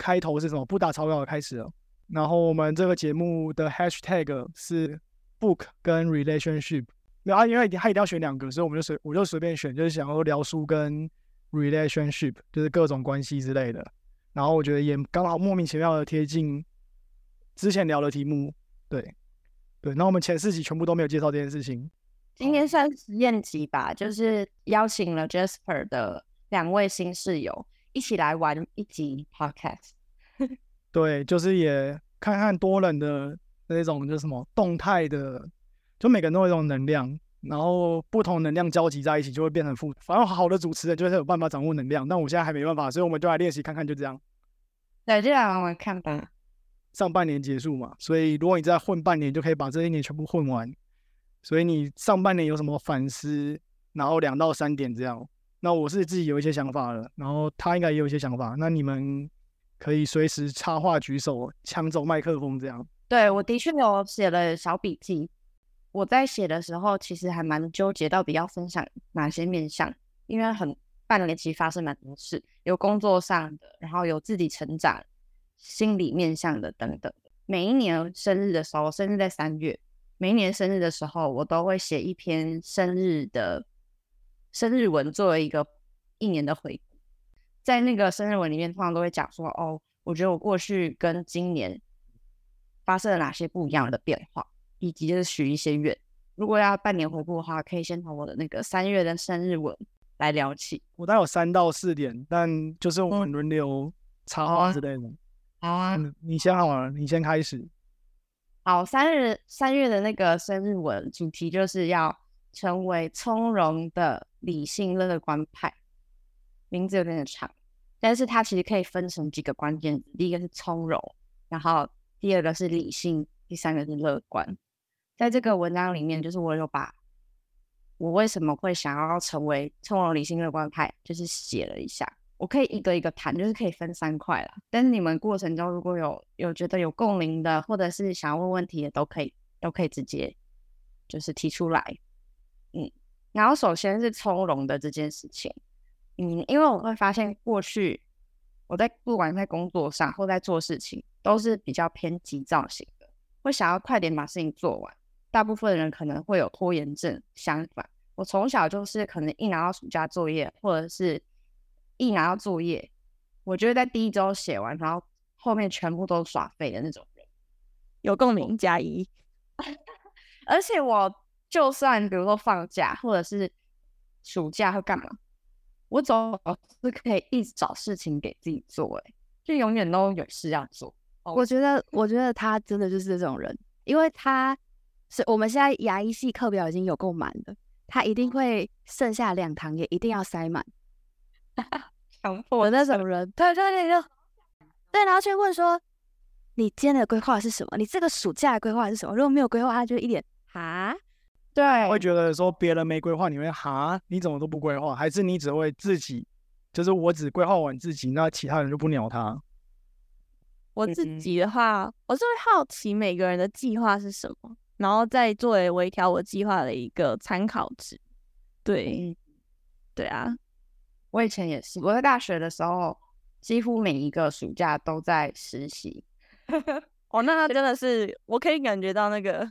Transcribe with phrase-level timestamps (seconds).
[0.00, 0.64] 开头是什么？
[0.64, 1.70] 不打草稿的开始了。
[2.08, 4.98] 然后我们这个节目的 hashtag 是
[5.38, 6.86] book 跟 relationship。
[7.22, 11.08] 没有啊，因为他一定要选两个，所以我们就随我就随便选，就是想要聊书跟
[11.50, 13.86] relationship，就是各种关系之类的。
[14.32, 16.64] 然后我觉得也刚好莫名其妙的贴近
[17.54, 18.54] 之前聊的题目。
[18.88, 19.14] 对
[19.82, 21.90] 对，那我们前四集全部都没有介绍这件事情。
[22.34, 29.90] 今天算实验集吧，就是邀请了 Jasper 的两位新室友一起来玩一集 podcast。
[30.92, 35.48] 对，就是也看看多人的那种，就是什么动态的，
[35.98, 39.92] 就每个人都有一种能量，然后不同能量交集在一起，就会变成负。
[40.00, 44.20] 反正好的主持人就是有办法掌握能量，但我现在还没办法，所以我们就来练习看看，就这样。
[45.04, 46.30] 对，就来玩玩看吧。
[46.92, 50.72] 上半年结束嘛，所以如果你再混半年，就可以把这一年全部混完。
[51.42, 53.60] 所以你上半年有什么反思？
[53.92, 55.26] 然后两到三点这样。
[55.60, 58.54] 那我是自己有一些想法了，然后他应该也有一些想法。
[58.58, 59.30] 那你们。
[59.82, 62.86] 可以随时插话举手，抢走麦克风这样。
[63.08, 65.30] 对我的确有写了小笔记。
[65.90, 69.90] 我在写的时候，其实还蛮纠结，到底要分享哪些面向，
[70.26, 70.76] 因为很
[71.06, 75.02] 半年其实发生蛮多事，有工作上的，然后有自己成长、
[75.56, 77.10] 心理面向的等等。
[77.46, 79.80] 每一年生日的时候，生日在三月，
[80.18, 83.64] 每一年生日的时候，我都会写一篇生日的
[84.52, 85.66] 生日文，作为一个
[86.18, 86.98] 一年的回顾。
[87.62, 91.80] 在那个生日文里面，通常都会讲说：“哦，我觉得我过去跟今年
[92.84, 94.46] 发生了哪些不一样的变化，
[94.78, 95.96] 以及就是许一些愿。
[96.34, 99.76] 如果要半年回顾的话，可以先从我的那个三月的生日文
[100.16, 100.82] 来聊起。
[100.96, 103.92] 我大概有三到四点，但就是我们轮流
[104.26, 105.12] 插话之类的。
[105.60, 107.68] 好啊，你先好了，你先开始。
[108.62, 112.18] 好，三日三月的那个生日文主题就是要
[112.52, 115.72] 成为从容的理性乐观派。”
[116.68, 117.50] 名字有点长，
[117.98, 120.10] 但是它其实可以分成几个关键字。
[120.16, 121.00] 第一个是从容，
[121.48, 121.88] 然后
[122.20, 124.56] 第二个是理性，第三个是乐观。
[125.18, 126.94] 在这个文章里面，就是我有把
[127.98, 132.10] 我为什么会想要成为从容、理性、乐观派，就是写了一下。
[132.36, 134.54] 我可以一个一个谈，就是可以分三块啦。
[134.70, 140.34] 但是你们过程中如果有有觉得有共鸣的，或者是想要问问题的，都可以都可以直接
[141.08, 141.98] 就是提出来。
[142.72, 142.90] 嗯，
[143.32, 145.54] 然后首先是从容的这件事情。
[146.16, 148.02] 嗯，因为我会发现过去
[148.66, 153.08] 我在不管在工作上或在做事情，都是比较偏急躁型的，
[153.42, 154.96] 会想要快点把事情做完。
[155.30, 161.22] 大部分人可能会有拖延症，相反，我从小就是可能一拿到暑假作业或者是
[161.96, 162.90] 一拿到作业，
[163.44, 165.02] 我就会在第一周写完，然后
[165.36, 167.24] 后面全部都耍废的那种人。
[168.02, 169.08] 有共鸣加一，
[170.46, 171.14] 而且我
[171.50, 173.50] 就算比如说放假或者是
[174.22, 175.10] 暑假会干嘛？
[175.88, 176.40] 我总
[176.80, 179.12] 是可以一直找事情给自己做，哎，
[179.42, 180.94] 就永远都有事要做。
[181.24, 184.56] 我觉得，我觉得他真的就是这种人，因为他
[185.08, 187.54] 是我们现在牙医系课表已经有够满了，
[187.88, 190.64] 他一定会剩下两堂也一定要塞满。
[192.22, 194.08] 强迫我那种人，对对对，就
[194.92, 195.80] 对，然后去问说，
[196.54, 197.76] 你今天的规划是什么？
[197.76, 199.14] 你这个暑假的规划是什么？
[199.16, 200.94] 如果没有规划，他就一脸哈。
[201.52, 204.00] 对，会觉得说别人没规划，你会哈？
[204.06, 204.94] 你怎么都不规划？
[204.94, 206.26] 还是你只会自己？
[206.72, 209.36] 就是我只规划完自己，那其他人就不鸟他。
[210.74, 218.00] 我自己的话，我是会好奇每个人的计划是什么，然后再作为微调我计划的一个参考值。
[218.62, 219.16] 对，
[219.92, 220.32] 对啊，
[221.10, 222.96] 我以前也是，我在大学的时候，
[223.40, 226.04] 几乎每一个暑假都在实习。
[227.10, 229.50] 哦，那真的是，我可以感觉到那个。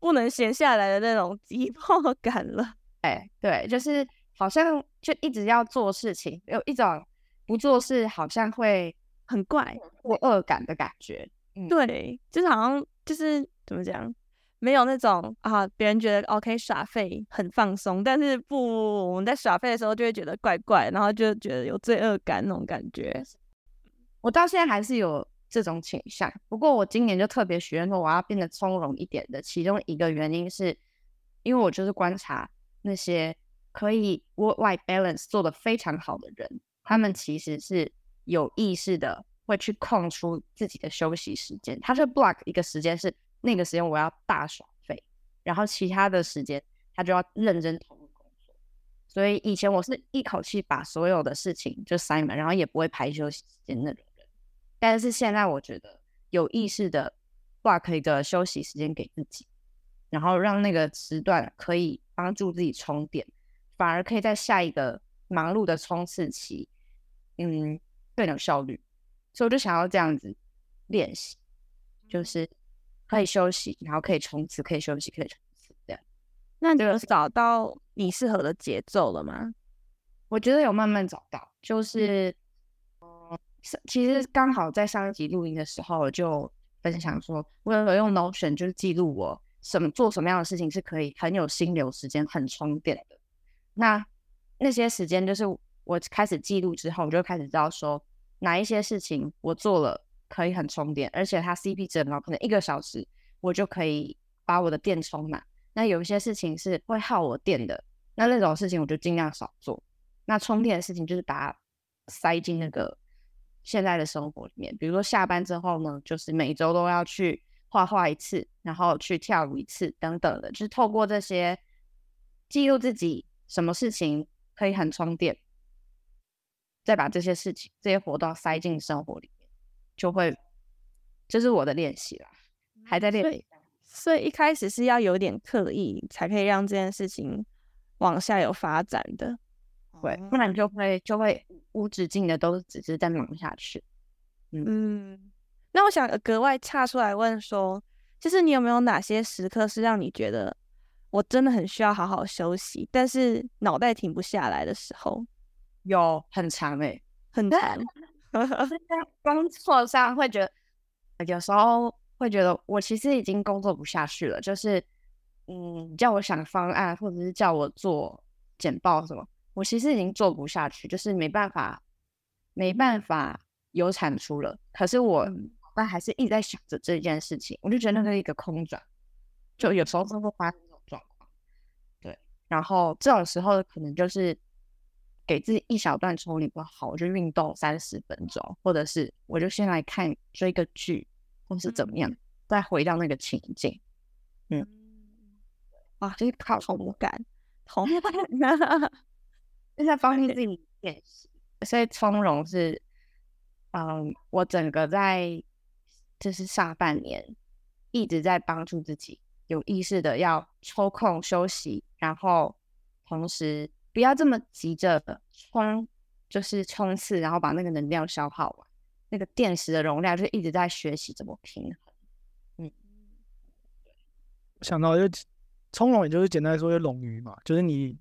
[0.00, 4.06] 不能闲下来的那种急迫感了， 哎，对，就是
[4.36, 7.06] 好像就一直要做事情，有一种
[7.46, 8.94] 不做事好像会
[9.26, 11.28] 很怪、过恶感的感觉。
[11.54, 14.12] 嗯对，就是好像就是怎么讲，
[14.58, 23.22] 没有那种啊，别人觉得 OK 耍废很放松，但是不，我们在耍废的时候就会觉得怪怪，然后就觉得有罪恶感那种感觉。
[24.22, 25.26] 我到现在还是有。
[25.50, 29.42] 这种倾向，不过我今年就特别许愿说我要变得从容一点的。
[29.42, 30.78] 其中一个原因是，
[31.42, 32.48] 因为我就是观察
[32.82, 33.36] 那些
[33.72, 37.90] 可以 work-life balance 做的非常好的人，他们其实是
[38.24, 41.78] 有意识的会去空出自己的休息时间。
[41.80, 45.02] 他是 block 一个时间是那个时间我要大耍废，
[45.42, 46.62] 然后其他的时间
[46.94, 48.54] 他就要认真投入工作。
[49.08, 54.04] 所以以前我是一口气把所有的事情就塞满，然后也不会排休息时间那种。
[54.80, 56.00] 但是现在我觉得
[56.30, 57.14] 有意识的
[57.62, 59.46] 划可一个休息时间给自己，
[60.08, 63.24] 然后让那个时段可以帮助自己充电，
[63.76, 66.68] 反而可以在下一个忙碌的冲刺期，
[67.36, 67.78] 嗯，
[68.16, 68.80] 更有效率。
[69.32, 70.34] 所以我就想要这样子
[70.86, 71.36] 练习，
[72.08, 72.48] 就是
[73.06, 76.02] 可以休息，然后可以冲刺，可以休息，可以冲刺，这样。
[76.58, 79.54] 那你有找到你适合的节奏了吗？
[80.28, 82.34] 我觉得有慢慢找到，就是
[83.86, 86.50] 其实刚好在上一集录音的时候我就
[86.82, 93.16] 分享说，我有用 Notion 就是记录我什么做什么样的事情是可以很有心流时间、很充电的。
[93.74, 94.04] 那
[94.58, 95.44] 那些时间就是
[95.84, 98.02] 我开始记录之后，我就开始知道说
[98.38, 103.06] 哪一些事情我做了可以很充电，而且它 CP 值很高，可能一个小时
[103.40, 105.42] 我就可以把我的电充满。
[105.72, 107.84] 那有一些事情是会耗我电的，
[108.14, 109.82] 那那种事情我就尽量少做。
[110.24, 111.58] 那充电的事情就是把它
[112.08, 112.96] 塞进那个
[113.62, 121.58] 现在的生活里面，比如说下班之后呢，就是每周都要去画画一次，然后去跳舞一次等等的，就是透过这些
[122.48, 125.36] 记录自己什么事情可以很充电，
[126.84, 129.48] 再把这些事情、这些活动塞进生活里面，
[129.96, 130.34] 就会
[131.28, 132.28] 这、是我的练习啦，
[132.84, 133.44] 还在练习。
[133.82, 137.44] 所以一开始是要有点刻意，才可以让这件事情
[137.98, 139.38] 往下有发展的。
[140.02, 143.82] 对，不然就会就会无止境的都只是在忙下去。
[144.52, 145.30] 嗯，
[145.72, 147.82] 那我想呃格外岔出来问说，
[148.18, 150.56] 就是你有没有哪些时刻是让你觉得
[151.10, 155.24] 我真的很需要好好休息，但是脑袋停不下来的时候，
[155.84, 157.00] 有很长诶、
[157.30, 157.78] 很长。
[159.22, 160.40] 工作上会觉
[161.18, 164.82] 得，有时候会觉得我其实已经工作不下去了，就是
[165.46, 168.22] 嗯，叫我想方案，或者是叫我做
[168.56, 171.82] 简报什么，我其实已经做不下去，就是没办法，
[172.54, 173.40] 没办法
[173.72, 174.58] 有产出了。
[174.72, 175.28] 可是我
[175.74, 178.82] 但还是一直在想着这件事情，我就觉得那是一个空转，
[179.56, 181.28] 就有时候真的会发生这种状况。
[182.00, 182.18] 对，
[182.48, 184.36] 然后这种时候可能就是
[185.26, 191.06] 给自己一小段抽离不好，我就运动三十分钟，或者是我就先来看追个剧，
[191.48, 192.14] 或是怎么样，
[192.46, 193.80] 再回到那个情境，
[194.48, 194.66] 嗯
[196.00, 197.24] 哇，这是靠同感，
[197.64, 198.90] 同感。
[199.80, 201.30] 就在帮助自己练习。
[201.64, 202.80] 所以从容是，
[203.70, 205.42] 嗯，我整个在
[206.18, 207.34] 就是上半年
[207.90, 212.54] 一直在帮助自己有意识的要抽空休息，然后
[213.06, 215.88] 同时不要这么急着冲，
[216.28, 218.68] 就是冲刺，然后把那个能量消耗完，
[219.08, 221.94] 那个电池的容量就一直在学习怎么平衡。
[222.58, 222.70] 嗯
[224.62, 225.08] 想到就
[225.72, 227.96] 从容，也就是简单来说，就冗余嘛，就是你，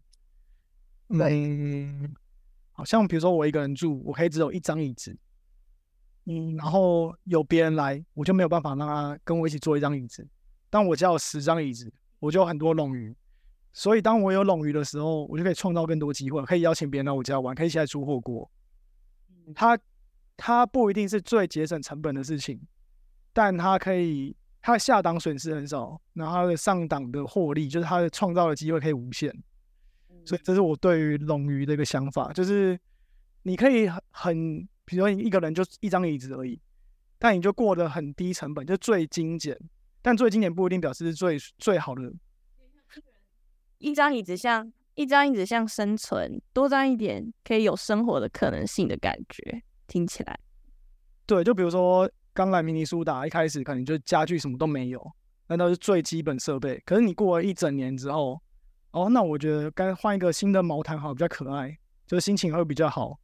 [1.10, 2.14] 嗯，
[2.72, 5.18] 好像比如说我一个人住，我可以只有一张椅子，
[6.26, 10.28] 嗯，然后有别人来，我就没有办法让他跟我一起坐一张椅子。
[10.70, 13.16] 但我家有十张椅子，我就有很多冗余，
[13.74, 18.50] 所以当我有冗余的时候，我就可以创造更多机会，可以邀请别人来我家玩，可以一起来煮火锅。
[19.56, 19.78] 它
[20.38, 22.62] 它不一定是最节省成本的事情，
[23.34, 29.36] 但它可以，它的下档损失很少，然后它的上档的获利，就是它的创造的机会可以无限。
[30.30, 32.80] 所以这是我对于冗余的一个想法，就是
[33.42, 36.62] 你可以很很，比如说你一个人就一张椅子而已，
[37.18, 39.60] 但你就过得很低成本，就最精简。
[40.04, 42.14] 但最精简不一定表示是最最好的。
[43.80, 50.40] 一张椅子像一张椅子像生存，多张一点可以有生活的可能性的感觉，听起来。
[51.26, 55.12] 对，就比如说刚来明尼苏达，一开始可能就家具什么都没有，
[55.48, 56.80] 那都是最基本设备。
[56.86, 58.40] 可是你过了一整年之后，
[58.92, 61.78] 哦，那我觉得该换一个新的毛毯好，比较可爱，
[62.08, 63.20] 就是心情会比较好。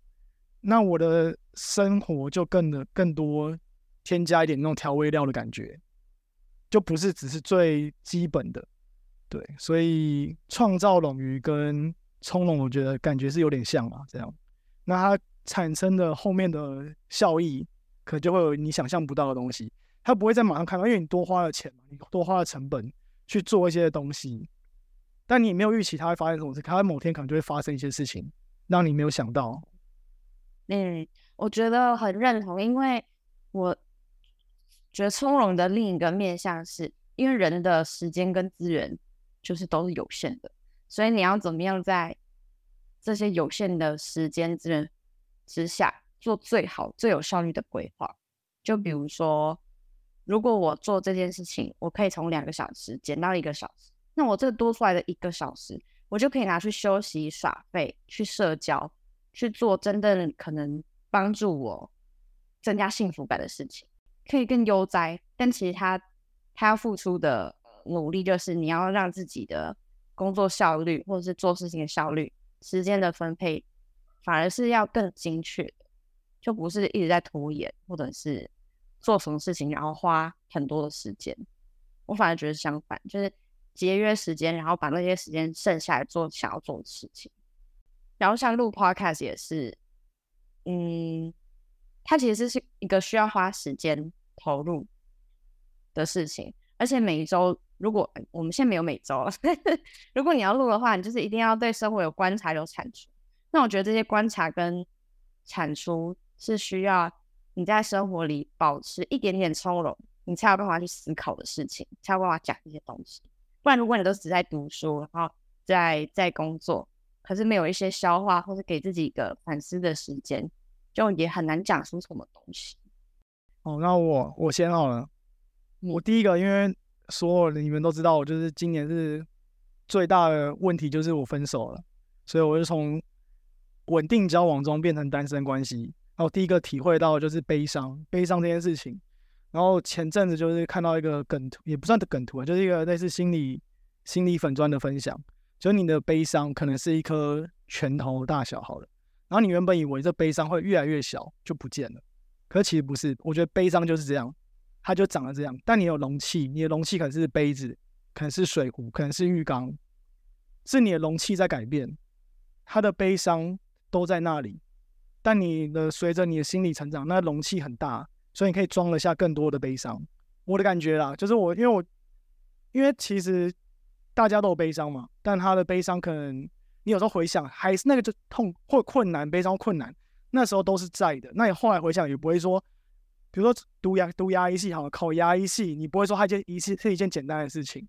[0.62, 3.58] 那我的生活就更的更多
[4.04, 5.80] 添加一点那种调味料的感觉，
[6.70, 8.68] 就不是只是最基本的。
[9.28, 14.34] 对，所以创造冗余跟从容，我觉得感觉是有点像嘛，这样。
[14.84, 17.68] 那它产生的后面的效益，
[18.04, 19.72] 可就会有你想象不到的东西。
[20.04, 22.92] 它不会在马上看到，因为你多花了钱嘛，你多花了成本
[23.28, 24.48] 去做一些东西，
[25.28, 28.32] 但你没有预期它会发生什么事，它某天可能就会发生一些事情，
[28.68, 29.62] 让你没有想到。
[30.68, 33.04] 嗯，我觉得很认同，因为
[33.52, 33.76] 我
[34.92, 38.98] 觉得从容的另一个面向是，因为人的时间跟资源
[39.42, 40.52] 就是都是有限的，
[40.88, 42.16] 所以你要怎么样在
[43.02, 44.90] 这些有限的时间资源
[45.46, 48.16] 之下做最好、最有效率的规划。
[48.64, 49.60] 就比如说，
[50.24, 55.80] 如果我做这件事情，我可以从两个小时减到一个小时，那我这多出来的一个小时，
[56.10, 58.92] 我就可以拿去休息、耍废、去社交。
[59.38, 61.92] 去做真正可能帮助我
[62.62, 63.86] 增加幸福感的事情，
[64.32, 65.20] 可以更悠哉。
[65.36, 66.02] 但其实他
[66.54, 67.54] 他要付出的
[67.84, 69.76] 努力，就是你要让自己的
[70.14, 72.32] 工作效率，或者是做事情的效率、
[72.62, 73.62] 时间的分配，
[74.24, 75.86] 反而是要更精确的。
[76.40, 78.50] 就不是一直在拖延，或者是
[79.02, 81.38] 做什么事情然后花很多的时间。
[82.06, 83.30] 我反而觉得相反，就是
[83.76, 87.32] 节约时间，然后把那些时间剩下来做想要做的事情。
[88.18, 89.78] 然后像录 podcast 也是，
[90.64, 91.32] 嗯，
[92.04, 94.88] 它其实是一个需要花时间投入
[95.94, 99.32] 的事情，而且每一周，如果我们现在没有每周了，
[100.16, 103.10] 如果你要录的话，你就是一定要对生活有观察、有产出。
[103.52, 104.86] 那我觉得这些观察跟
[105.44, 107.12] 产出是需要
[107.54, 113.22] 你在生活里保持一点点从容，你才有办法去思考的事情，才有办法讲这些东西。
[113.66, 116.88] 不然，如果你都只在读书，然后在在工作，
[117.24, 120.48] 可是没有一些消化或者给自己一个反思的时间，
[120.94, 122.76] 就也很难讲出什么东西。
[123.64, 125.10] 哦，那我我先好了。
[125.80, 126.78] 我第一个，因为
[127.10, 129.26] 所有你们都知道，我就是今年是
[129.88, 131.84] 最大的问题就是我分手了，
[132.28, 133.02] 所以我就从
[133.86, 135.92] 稳定交往中变成单身关系。
[136.16, 139.02] 然后第一个体会到就是悲伤，悲伤这件事情。
[139.56, 143.64] 然后前阵子就是看到一个梗图，也不算的梗图啊，就是一个类似心理
[144.04, 145.18] 心理粉砖的分享。
[145.58, 148.88] 就是你的悲伤可能是一颗拳头大小好了，
[149.30, 152.02] 然后你原本以为这悲伤会越来越小就不见了，
[152.50, 153.16] 可是其实不是。
[153.24, 154.36] 我觉得悲伤就是这样，
[154.84, 155.58] 它就长得这样。
[155.64, 157.78] 但你有容器，你的容器可能是杯子，
[158.14, 159.74] 可能是水壶，可能是浴缸，
[160.66, 161.98] 是你的容器在改变，
[162.66, 163.58] 它的悲伤
[163.90, 164.60] 都在那里。
[165.22, 168.06] 但你的随着你的心理成长，那容器很大，
[168.36, 170.00] 所以你可以装得下更多的悲伤。
[170.44, 171.84] 我的感觉啦，就是我因为我
[172.74, 173.52] 因为其实。
[174.18, 176.50] 大家都有悲伤嘛，但他的悲伤可能
[176.84, 179.94] 你有时候回想还是那个就痛或困难、悲伤困难，
[180.32, 181.30] 那时候都是在的。
[181.34, 182.58] 那你后来回想也不会说，
[183.30, 187.86] 比如说读牙读牙医系好考牙医系，你不会说它件一次是一件简单的事情。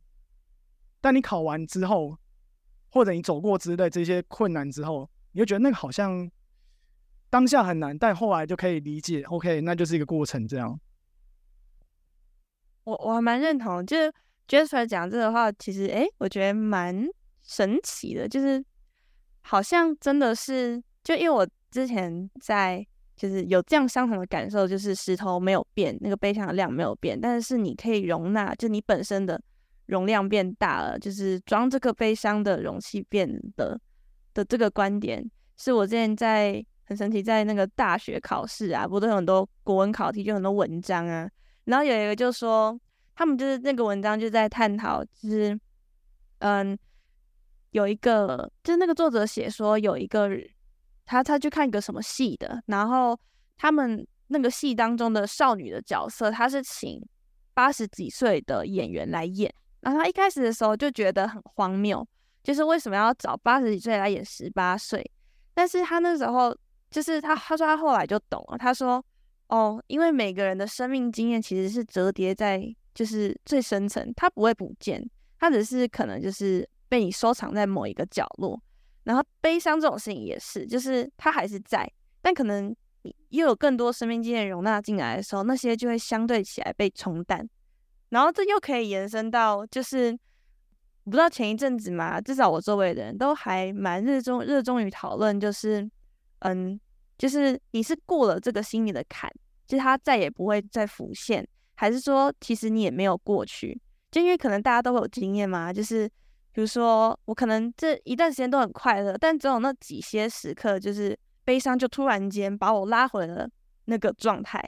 [1.01, 2.19] 但你考完之后，
[2.91, 6.29] 或者你走过之类这些困难之后，你就觉得那个好像
[7.31, 9.23] 当下很难，但后来就可以理解。
[9.23, 10.79] OK，那就是一个过程这样。
[12.85, 14.13] 我我还蛮认同，就是。
[14.49, 17.05] j e s p e r 讲这个话，其实哎，我觉得蛮
[17.43, 18.65] 神奇的，就是
[19.43, 29.43] 好像真的是，就因为我之前在就是有这样相同的感受，就是石头没有变，那个悲伤的量没有变，但是你可以容纳，就你本身的
[29.87, 33.77] 容量变大了，就是装这个悲伤的容器变的
[34.33, 41.29] 的这个观点，是我之前在很神奇，在那个大学考试啊，不都有很多国文考题，就很多文章啊，
[41.65, 42.79] 然后有一个就说。
[43.19, 45.59] 他们就是那个文章就在探讨，就是
[46.41, 46.79] 嗯，
[47.71, 50.29] 有一个就是那个作者写说有一个
[51.07, 53.19] 他他去看一个什么戏的，然后
[53.57, 57.03] 他们那个戏当中的少女的角色，他是请
[57.55, 59.51] 八十几岁的演员来演，
[59.81, 62.07] 然后他一开始的时候就觉得很荒谬，
[62.43, 65.11] 就是为什么要找八十几岁来演十八岁？
[65.55, 66.55] 但是他那时候
[66.97, 69.05] 就是他他说他后来就懂了，他说
[69.49, 72.75] 哦，因为每个人的生命经验其实是折叠在。
[72.97, 75.07] 就是最深层，它不会不见，
[75.39, 78.59] 它只是可能就是被你收藏在某一个角落。
[79.05, 81.87] 然后悲伤这种事情也是，就是它还是在，
[82.23, 82.75] 但可能
[83.29, 87.47] 又有更多生命经验容纳进来的时候，那些就会相对起来被冲淡。
[88.09, 90.11] 然后这又可以延伸到，就是
[91.05, 95.87] 不知道前一阵子嘛，至少我周围的人都还蛮热衷热衷于讨论，就是
[96.39, 96.81] 嗯，
[97.19, 99.31] 就是你是过了这个心里的坎，
[99.67, 101.47] 就是它再也不会再浮现。
[101.75, 103.79] 还是说，其实你也没有过去，
[104.11, 106.09] 就因为可能大家都会有经验嘛，就是
[106.53, 113.47] 比如说我可能这一段时间都很快乐，但总有那几些时刻，就是悲伤就突然间把我拉回了
[113.85, 114.59] 那个状态。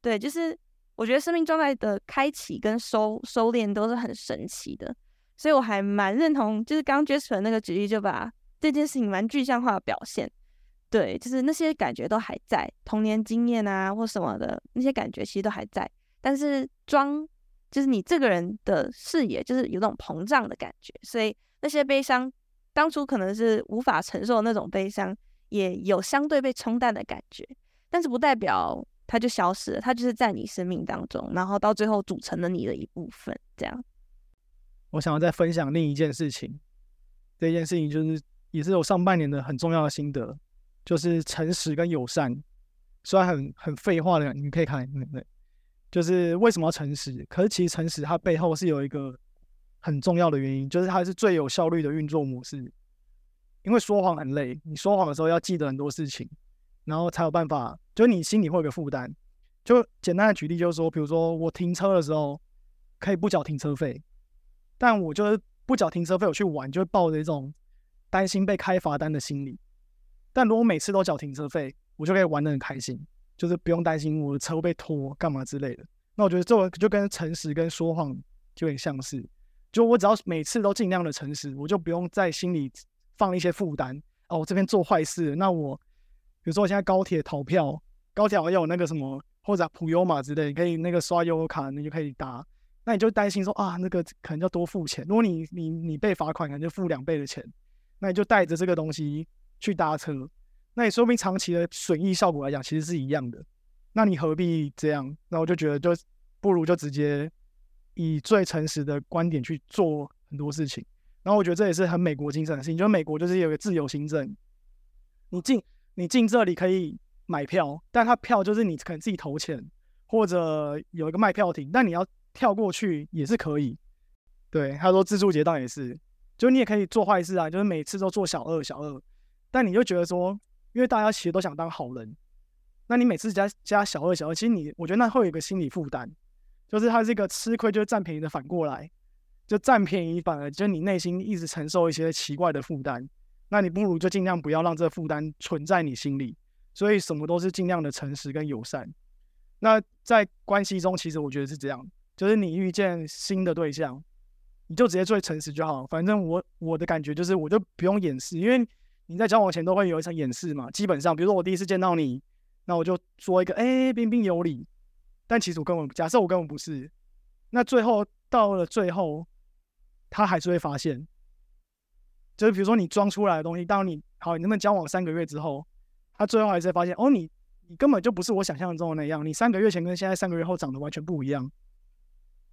[0.00, 0.58] 对，就是
[0.96, 4.94] 我觉得生命状态的开启跟收收敛都是很神奇的，
[5.36, 10.30] 所以我还蛮认同，就是刚 j a s p e 那个举例，就把这件事情蛮具象化的表现。
[10.94, 15.90] 对，就是那些感觉都还在，童年经验啊或什么的那些感觉其实都还在。
[16.20, 17.26] 但是装
[17.68, 22.32] 就是你这个人的视野，就是有种膨胀的感觉，所以那些悲伤
[22.72, 25.12] 当初可能是无法承受那种悲伤，
[25.48, 27.44] 也有相对被冲淡的感觉。
[27.90, 33.36] 但是不代表它就消失了，它就是在你生命当中，然后到最后组成了你的一部分。
[33.56, 33.84] 这样，
[34.90, 36.60] 我想要再分享另一件事情，
[37.36, 38.22] 这件事情就是
[38.52, 40.38] 也是有上半年的很重要的心得，
[40.84, 42.42] 就是诚实跟友善。
[43.02, 45.26] 虽然很很废话的，你可以看，对对。
[45.90, 47.24] 就是为什么要诚实？
[47.28, 49.16] 可是其实诚实它背后是有一个
[49.78, 52.72] 很重要的原因，就是它是最有效率的运作模式。
[53.62, 56.28] 因为说谎很累，你说谎的时候要记得很多事情，
[56.84, 59.14] 然后才有办法，就你心里会有个负担。
[59.64, 62.40] 就简单的举例就是说，比如说我停车的时候
[62.98, 64.02] 可以不缴停车费，
[64.76, 67.54] 但我就是不缴停车费我去玩，就会抱着一种
[68.10, 69.58] 担心被开罚单的心理。
[70.34, 73.00] 但如果每次都缴停车费，我就可以玩得很开心。
[73.36, 75.84] 就是不用担心我的车会被拖干嘛之类的。
[76.14, 78.16] 那我觉得这就跟诚实跟说谎
[78.54, 79.28] 就很像是，
[79.72, 82.70] 就我只要每次都尽量的诚实，我就不用在心里
[83.18, 84.00] 放一些负担。
[84.28, 85.76] 哦，我这边做坏事，那我
[86.42, 87.82] 比如说我现在高铁逃票，
[88.14, 92.46] 高铁好像有那个什么或者普优码之类，可以那个刷悠卡，你就可以搭。
[92.84, 95.04] 那你就担心说啊，那个可能要多付钱。
[95.08, 97.44] 如果你你你被罚款，可能就付两倍的钱。
[97.98, 99.26] 那你就带着这个东西
[99.64, 100.28] 去搭车，
[100.74, 103.42] 那你说明长期的损益效果来讲，其实是一样的。
[103.94, 105.16] 那你何必这样？
[105.28, 106.02] 那我就觉得，就
[106.40, 107.30] 不如就直接
[107.94, 110.84] 以最诚实的观点去做很多事情。
[111.22, 114.36] 然后我觉得这也是很美国精神的事情，就是美国就是有个自由行政，
[115.30, 115.62] 你进
[115.94, 119.64] 你进这里可以买票，但他票就是你可能自己投钱，
[120.06, 123.78] 或者有一个卖票亭，但你要跳过去也是可以。
[124.50, 125.98] 对，他说自助结账也是。
[126.36, 129.00] 就你也可以做坏事啊，就是每次都做小二小二，
[129.54, 130.36] 但你就觉得说，
[130.72, 132.16] 因为大家其实都想当好人，
[132.88, 136.10] 那你每次加加小二小二，其实你我觉得那会有一个心理负担，
[136.66, 138.90] 就是它是一个吃亏就是占便宜的反过来，
[139.46, 143.08] 就占便宜反而就你内心一直承受一些奇怪的负担，
[143.48, 146.36] 那你不如就尽量不要让这负担存在你心里，
[146.74, 148.92] 所以什么都是尽量的诚实跟友善。
[149.60, 154.02] 那在关系中，其实我觉得是这样，就是你遇见新的对象。
[154.66, 158.66] 你就直接最诚实就好了，反正我我的感觉就是，我就不用掩饰，因为
[159.06, 160.70] 你在交往前都会有一层掩饰嘛。
[160.70, 162.22] 基本上，比如说我第一次见到你，
[162.64, 164.66] 那我就说一个哎彬彬有礼，
[165.26, 166.90] 但其实我根本假设我根本不是。
[167.50, 169.26] 那最后到了最后，
[170.10, 171.06] 他还是会发现，
[172.36, 175.66] 就是比如说你装出来的东西，当你好，你能不能交往三个月之后，
[176.14, 177.30] 他最后还是会发现，哦，你
[177.68, 181.50] 你根本就不是我想象中的那样，你三个月前跟现在三个月后长得完全不一样。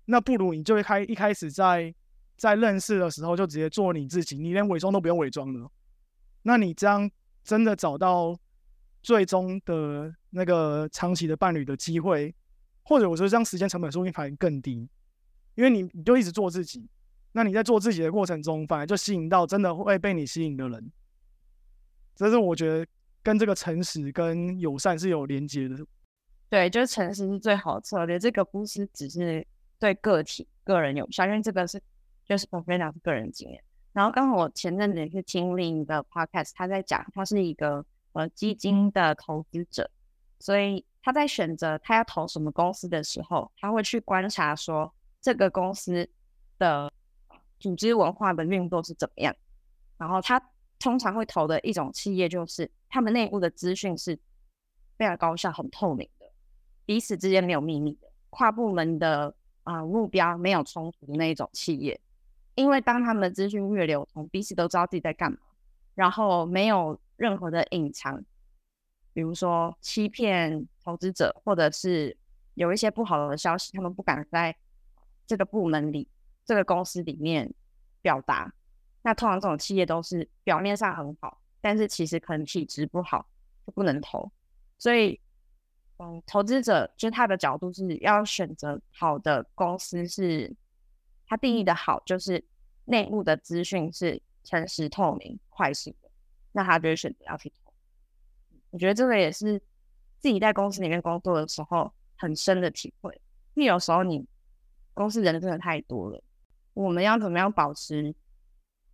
[0.06, 1.93] 那不如你就会开一开始在。
[2.38, 5.71] 在认识的时候就直接做你自己，你连伪装都不用伪装了。
[6.43, 7.10] 那你这样
[7.43, 8.38] 真的找到
[9.01, 12.34] 最终的那个长期的伴侣的机会，
[12.84, 14.89] 或者我说这样时间成本说不定反而更低，
[15.56, 16.89] 因为你你就一直做自己。
[17.32, 20.91] 那你在做自己的过程中，反而就吸引到真的会被你吸引的人。
[22.15, 22.86] 这是我觉得
[23.23, 25.77] 跟这个诚实跟友善是有连接的。
[26.49, 28.19] 对，就是诚实是最好的策略。
[28.19, 29.45] 这个不是只是
[29.80, 31.82] 对个体个人有效，因为这个是。
[32.23, 33.62] 就是我分享个人经验，
[33.93, 39.89] 然后刚好我前阵子也是听另一个 podcast，他在讲他是一个呃基金的投资者，
[40.39, 46.10] 所以他在选择他要投什么公司的时候，他会去观察说这个公司
[46.58, 46.91] 的
[47.60, 49.36] 组织文化的运作是怎么样，
[49.97, 50.41] 然后他
[50.80, 54.17] 通常会投的一种企业就是他们内部的资讯是
[54.97, 56.25] 非常高效、很透明的，
[56.86, 61.99] 彼此之间没有秘密的，跨部门的啊目标没有冲突的那一种企业。
[62.56, 65.38] 因为当他们的资讯越流通，彼此都知道自己在干嘛，
[65.96, 68.24] 然后没有任何的隐藏，
[69.14, 72.16] 比如说欺骗投资者，或者是
[72.56, 74.54] 有一些不好的消息，他们不敢在
[75.26, 76.10] 这个部门里、
[76.44, 77.54] 这个公司里面
[78.02, 78.54] 表达。
[79.02, 83.26] 那通常这种企业都是表面上很好，但是其实可能体质不好，
[83.66, 84.30] 就不能投。
[84.78, 85.20] 所以，
[86.00, 90.54] 嗯，投资者就是他的角度是要选择好的公司是。
[91.32, 92.44] 他定义的好就是
[92.84, 96.12] 内部的资讯是诚实透明、快速的，
[96.52, 97.72] 那他就会选择要去投。
[98.70, 99.58] 我觉得这个也是
[100.17, 103.13] 自己在公司里面工作的时候很深的体会，
[103.54, 104.28] 因为有时候你
[104.94, 106.22] 公司人真的太多了，
[106.74, 108.13] 我们要怎么样保持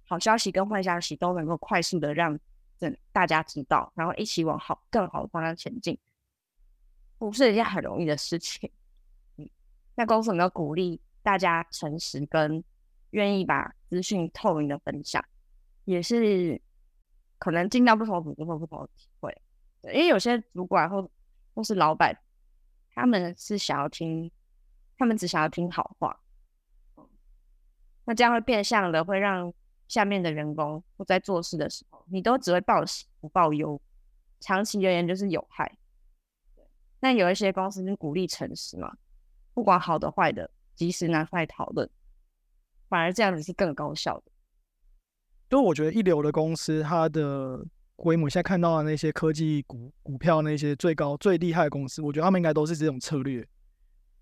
[0.05, 2.39] 好消息跟坏消息都能够快速的让
[2.77, 5.97] 整大家知道，然后一起往好更好的方向前进，
[7.17, 8.69] 不是一件很容易的事情。
[9.37, 9.49] 嗯，
[9.95, 11.01] 那公司有没有鼓励？
[11.27, 12.63] 大家诚实跟
[13.09, 15.21] 愿意把资讯透明的分享，
[15.83, 16.61] 也是
[17.37, 19.41] 可能进到不同组织会不同的体会。
[19.81, 21.11] 对，因为有些主管或
[21.53, 22.17] 或是老板，
[22.95, 24.31] 他们是想要听，
[24.97, 26.17] 他们只想要听好话。
[28.05, 29.53] 那这样会变相的会让
[29.89, 33.81] 下面的员工或在做事的时候，你都只会报喜不报忧，
[34.39, 35.77] 长期而言就是有害。
[37.01, 38.95] 那有一些公司是鼓励诚实嘛，
[39.53, 40.49] 不管好的坏的。
[40.77, 41.89] 及时拿出来讨论，
[42.87, 44.31] 反而这样子是更高效的。
[45.49, 53.45] 就我觉得一流的公司，它的规模现在看到的那些科技股股票，那些最高最厉害的公司，我觉得他们应该都是这种策略，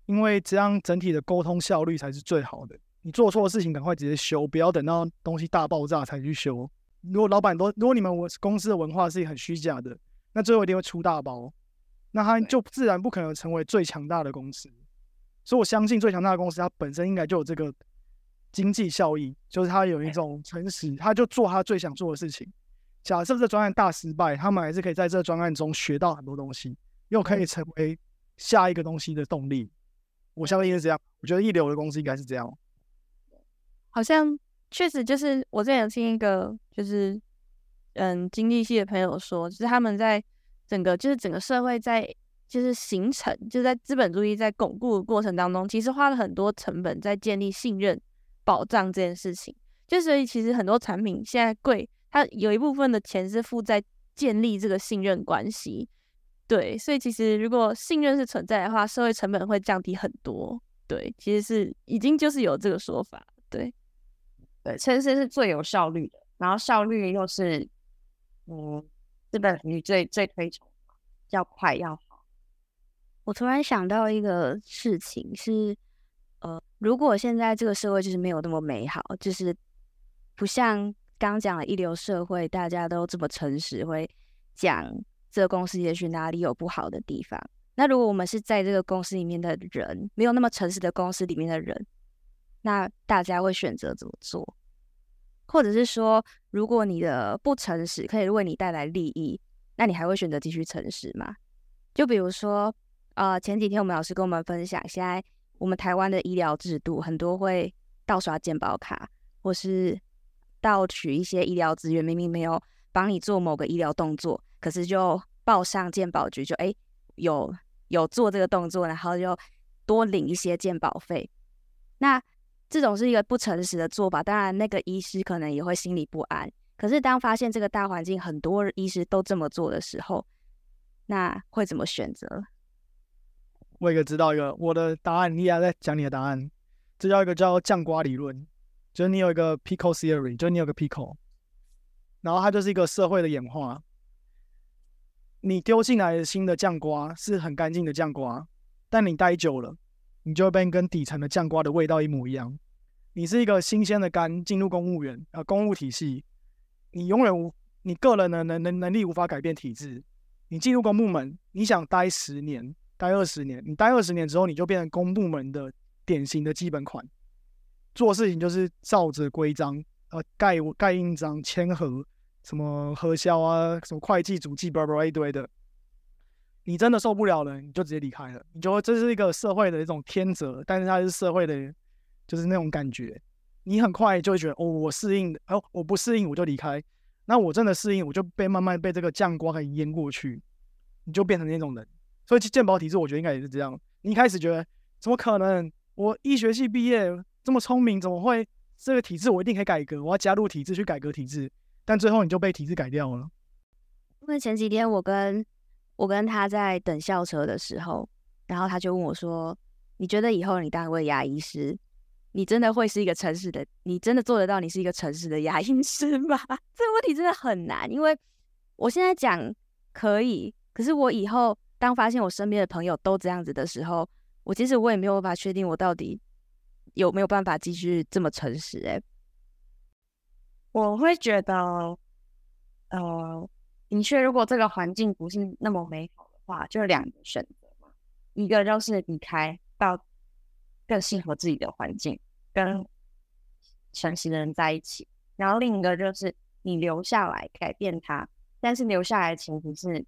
[0.06, 2.78] 因为这样整体的沟通效率才是最好的。
[3.02, 6.68] 你做错事情，赶快直接修，不要等到东西大爆炸才去修。
[7.02, 9.96] 如果老板都，如果你们我公司的文化是很虚假的，
[10.32, 11.52] 那最后一定会出大包，
[12.12, 14.68] 那他就自然不可能成为最强大的公司。
[15.46, 17.72] 所以我相信最强大的公司，它本身应该就有这个
[18.50, 22.52] 经济效益，就是它有一种诚实，它就做它最想做的事情。
[23.04, 26.76] 假设这专案大失败，他们还是可以在这专案中学到很多东西，
[27.10, 27.96] 又可以成为
[28.36, 29.70] 下一个东西的动力。
[30.34, 32.52] 我相信是这样，我觉得一流的公司应该是这样。
[33.90, 34.36] 好像
[34.72, 37.18] 确实就是我之前有听一个就是
[37.94, 40.20] 嗯经济系的朋友说，就是他们在
[40.66, 42.12] 整个就是整个社会在
[42.48, 48.00] 就是形成，就在资本主义在巩固的过程当中，其实花了很多成本在建立信任
[48.44, 49.54] 保障这件事情。
[49.86, 53.82] 就所以其实很多产品现在贵，它有一部分的钱是付在
[54.14, 55.88] 建立这个信任关系。
[56.48, 60.60] 对，所以其实如果信任是存在的话，社会成本会降低很多。
[60.86, 63.26] 对，其实是已经就是有这个说法。
[63.50, 63.74] 对，
[64.62, 67.68] 对，诚实是最有效率的，然后效率又是
[68.46, 68.80] 嗯
[69.30, 70.64] 资本主义最最推崇，
[71.30, 72.05] 要快要好。
[73.26, 75.76] 我突然想到一个事情是，
[76.38, 79.54] 呃，如果现在这个社会就是没有那么美好，就是
[80.36, 84.08] 不像刚讲的一流社会，大家都这么诚实，会
[84.54, 84.90] 讲。
[85.28, 87.38] 这个公司也许哪里有不好的地方？
[87.74, 91.86] 那如果我们是在这个公司里面的人，没有那么诚实的公司里面的人，
[92.62, 94.56] 那大家会选择怎么做？
[95.46, 99.38] 或者是说，如果你的不诚实可以为你带来利益，
[99.76, 101.36] 那你还会选择继续诚实吗？
[101.92, 102.74] 就比如说，
[103.16, 105.22] 呃，前几天我们老师跟我们分享，现在
[105.56, 107.74] 我们台湾的医疗制度很多会
[108.04, 109.08] 盗刷健保卡，
[109.42, 109.98] 或是
[110.60, 114.38] 盗取一些医疗资源，明明没有帮你做某个医疗动作。
[114.60, 116.74] 可是就报上健保局，就哎
[117.14, 117.50] 有
[117.88, 119.34] 有做这个动作，然后就
[119.86, 121.28] 多领一些鉴保费。
[121.98, 122.20] 那
[122.68, 126.52] 这种是一个不诚实的做法，当然那个医师可能也会心里不安。
[126.76, 130.26] 可是当发现这个大环境很多医师都这么做的时候，
[131.06, 132.44] 那会怎么选择？
[133.78, 136.50] 我一个知道一个我的答案，你也在讲你的答案。
[136.98, 138.46] 这叫一个叫酱瓜理论，
[138.94, 141.16] 就是你有一个 pickle theory，就是你有个 pickle，
[142.22, 143.82] 然后它就是一个社会的演化。
[145.40, 148.48] 你丢进来的新的酱瓜是很干净的酱瓜，
[148.88, 149.76] 但你待久了，
[150.22, 152.58] 你就会变跟底层的酱瓜的味道一模一样。
[153.12, 156.24] 你是一个新鲜的肝进入公务员啊，公务体系，
[156.92, 160.02] 你永远无你个人的能能能力无法改变体制。
[160.48, 165.72] 你进入公部门，你想待十年、待二十年，你待二十年之后，你就变成公部门的
[166.04, 167.04] 典型的基本款，
[167.94, 172.04] 做事情就是照着规章，呃，盖盖印章、签合。
[172.42, 175.50] 什么核销啊，什么会计、主计，叭叭一堆的。
[176.62, 178.46] 你真的受不了了，你就直接离开了。
[178.52, 181.74] 你觉得这是一个社会的一种天责，但是它是社会的，
[182.24, 183.20] 就是那种感觉。
[183.64, 186.80] 你很快就会觉得，哦，我适应，哦，我不适应，我就离开。
[187.24, 190.40] 那我真的适应，我就被慢慢被这个酱瓜给淹过去，
[191.02, 191.84] 你就变成那种人。
[192.26, 193.78] 所以鉴宝体制，我觉得应该也是这样。
[194.02, 194.66] 你一开始觉得，
[194.98, 195.70] 怎么可能？
[195.94, 197.10] 我医学系毕业，
[197.42, 200.02] 这么聪明，怎么会这个体制我一定可以改革？
[200.02, 201.50] 我要加入体制去改革体制。
[201.84, 203.28] 但最后你就被体制改掉了。
[204.20, 205.46] 因为前几天我跟
[205.94, 208.08] 我跟他在等校车的时候，
[208.46, 209.56] 然后他就问我说
[209.98, 211.78] ：“你觉得以后你当一位牙医师，
[212.32, 213.64] 你真的会是一个诚实的？
[213.84, 214.58] 你真的做得到？
[214.58, 216.36] 你是一个诚实的牙医师吗？”
[216.74, 218.18] 这个问题真的很难，因为
[218.74, 219.54] 我现在讲
[219.92, 224.08] 可以，可是我以后当发现我身边的朋友都这样子的时候，
[224.44, 226.20] 我其实我也没有办法确定我到底
[226.94, 228.84] 有没有办法继续这么诚实。
[228.86, 229.00] 哎。
[230.72, 231.54] 我会觉得，
[232.88, 233.48] 呃，
[233.88, 237.88] 的确，如果这个环境不是那么美好的话，就两个选择嘛。
[238.34, 239.98] 一个就是离开到
[240.86, 242.20] 更适合自己的环境，
[242.52, 242.86] 跟
[243.94, 248.28] 诚实的人在一起；然后另一个就是你留下来改变他，
[248.60, 250.04] 但是留下来的前提是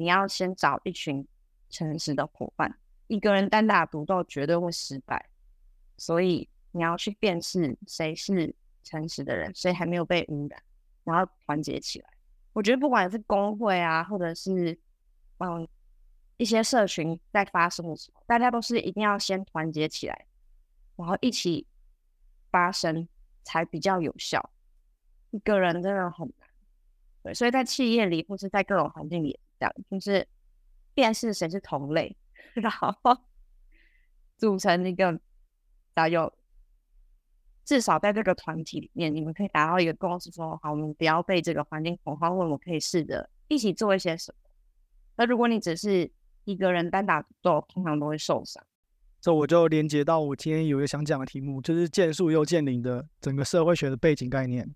[0.00, 1.26] 你要先找一群
[1.68, 2.78] 诚实的伙伴。
[3.06, 5.28] 一个人单打独斗绝对会失败，
[5.96, 8.54] 所以你要去辨识谁是。
[8.82, 10.60] 诚实的人，所以还没有被污染，
[11.04, 12.08] 然后团结起来。
[12.54, 14.76] 我觉得不管是工会啊，或者是
[15.36, 15.68] 嗯
[16.38, 20.24] 一些社群在发生的时候，大家都是一定要先团结起来，
[20.96, 21.66] 然后一起
[22.50, 23.06] 发声
[23.44, 24.50] 才比较有效。
[25.30, 26.48] 一个人真的很难，
[27.22, 30.26] 对，所以在企业里或是在各种环境里这样，就是
[30.94, 32.16] 辨识谁是同类，
[32.54, 32.92] 然后
[34.36, 35.20] 组成一个
[35.94, 36.32] 大有。
[37.62, 44.50] 至少在这个团体里面，你们可以达到一个共识，说好，我们不要被这个环境恐慌，我们可以试着一起做一些什么。
[45.14, 46.10] 那如果你只是
[46.44, 48.64] 一个人单打独斗，通常都会受伤。
[49.20, 54.74] 这我就连接到我今天有一个想讲的题目，就是见树又见林的整个社会学的背景概念。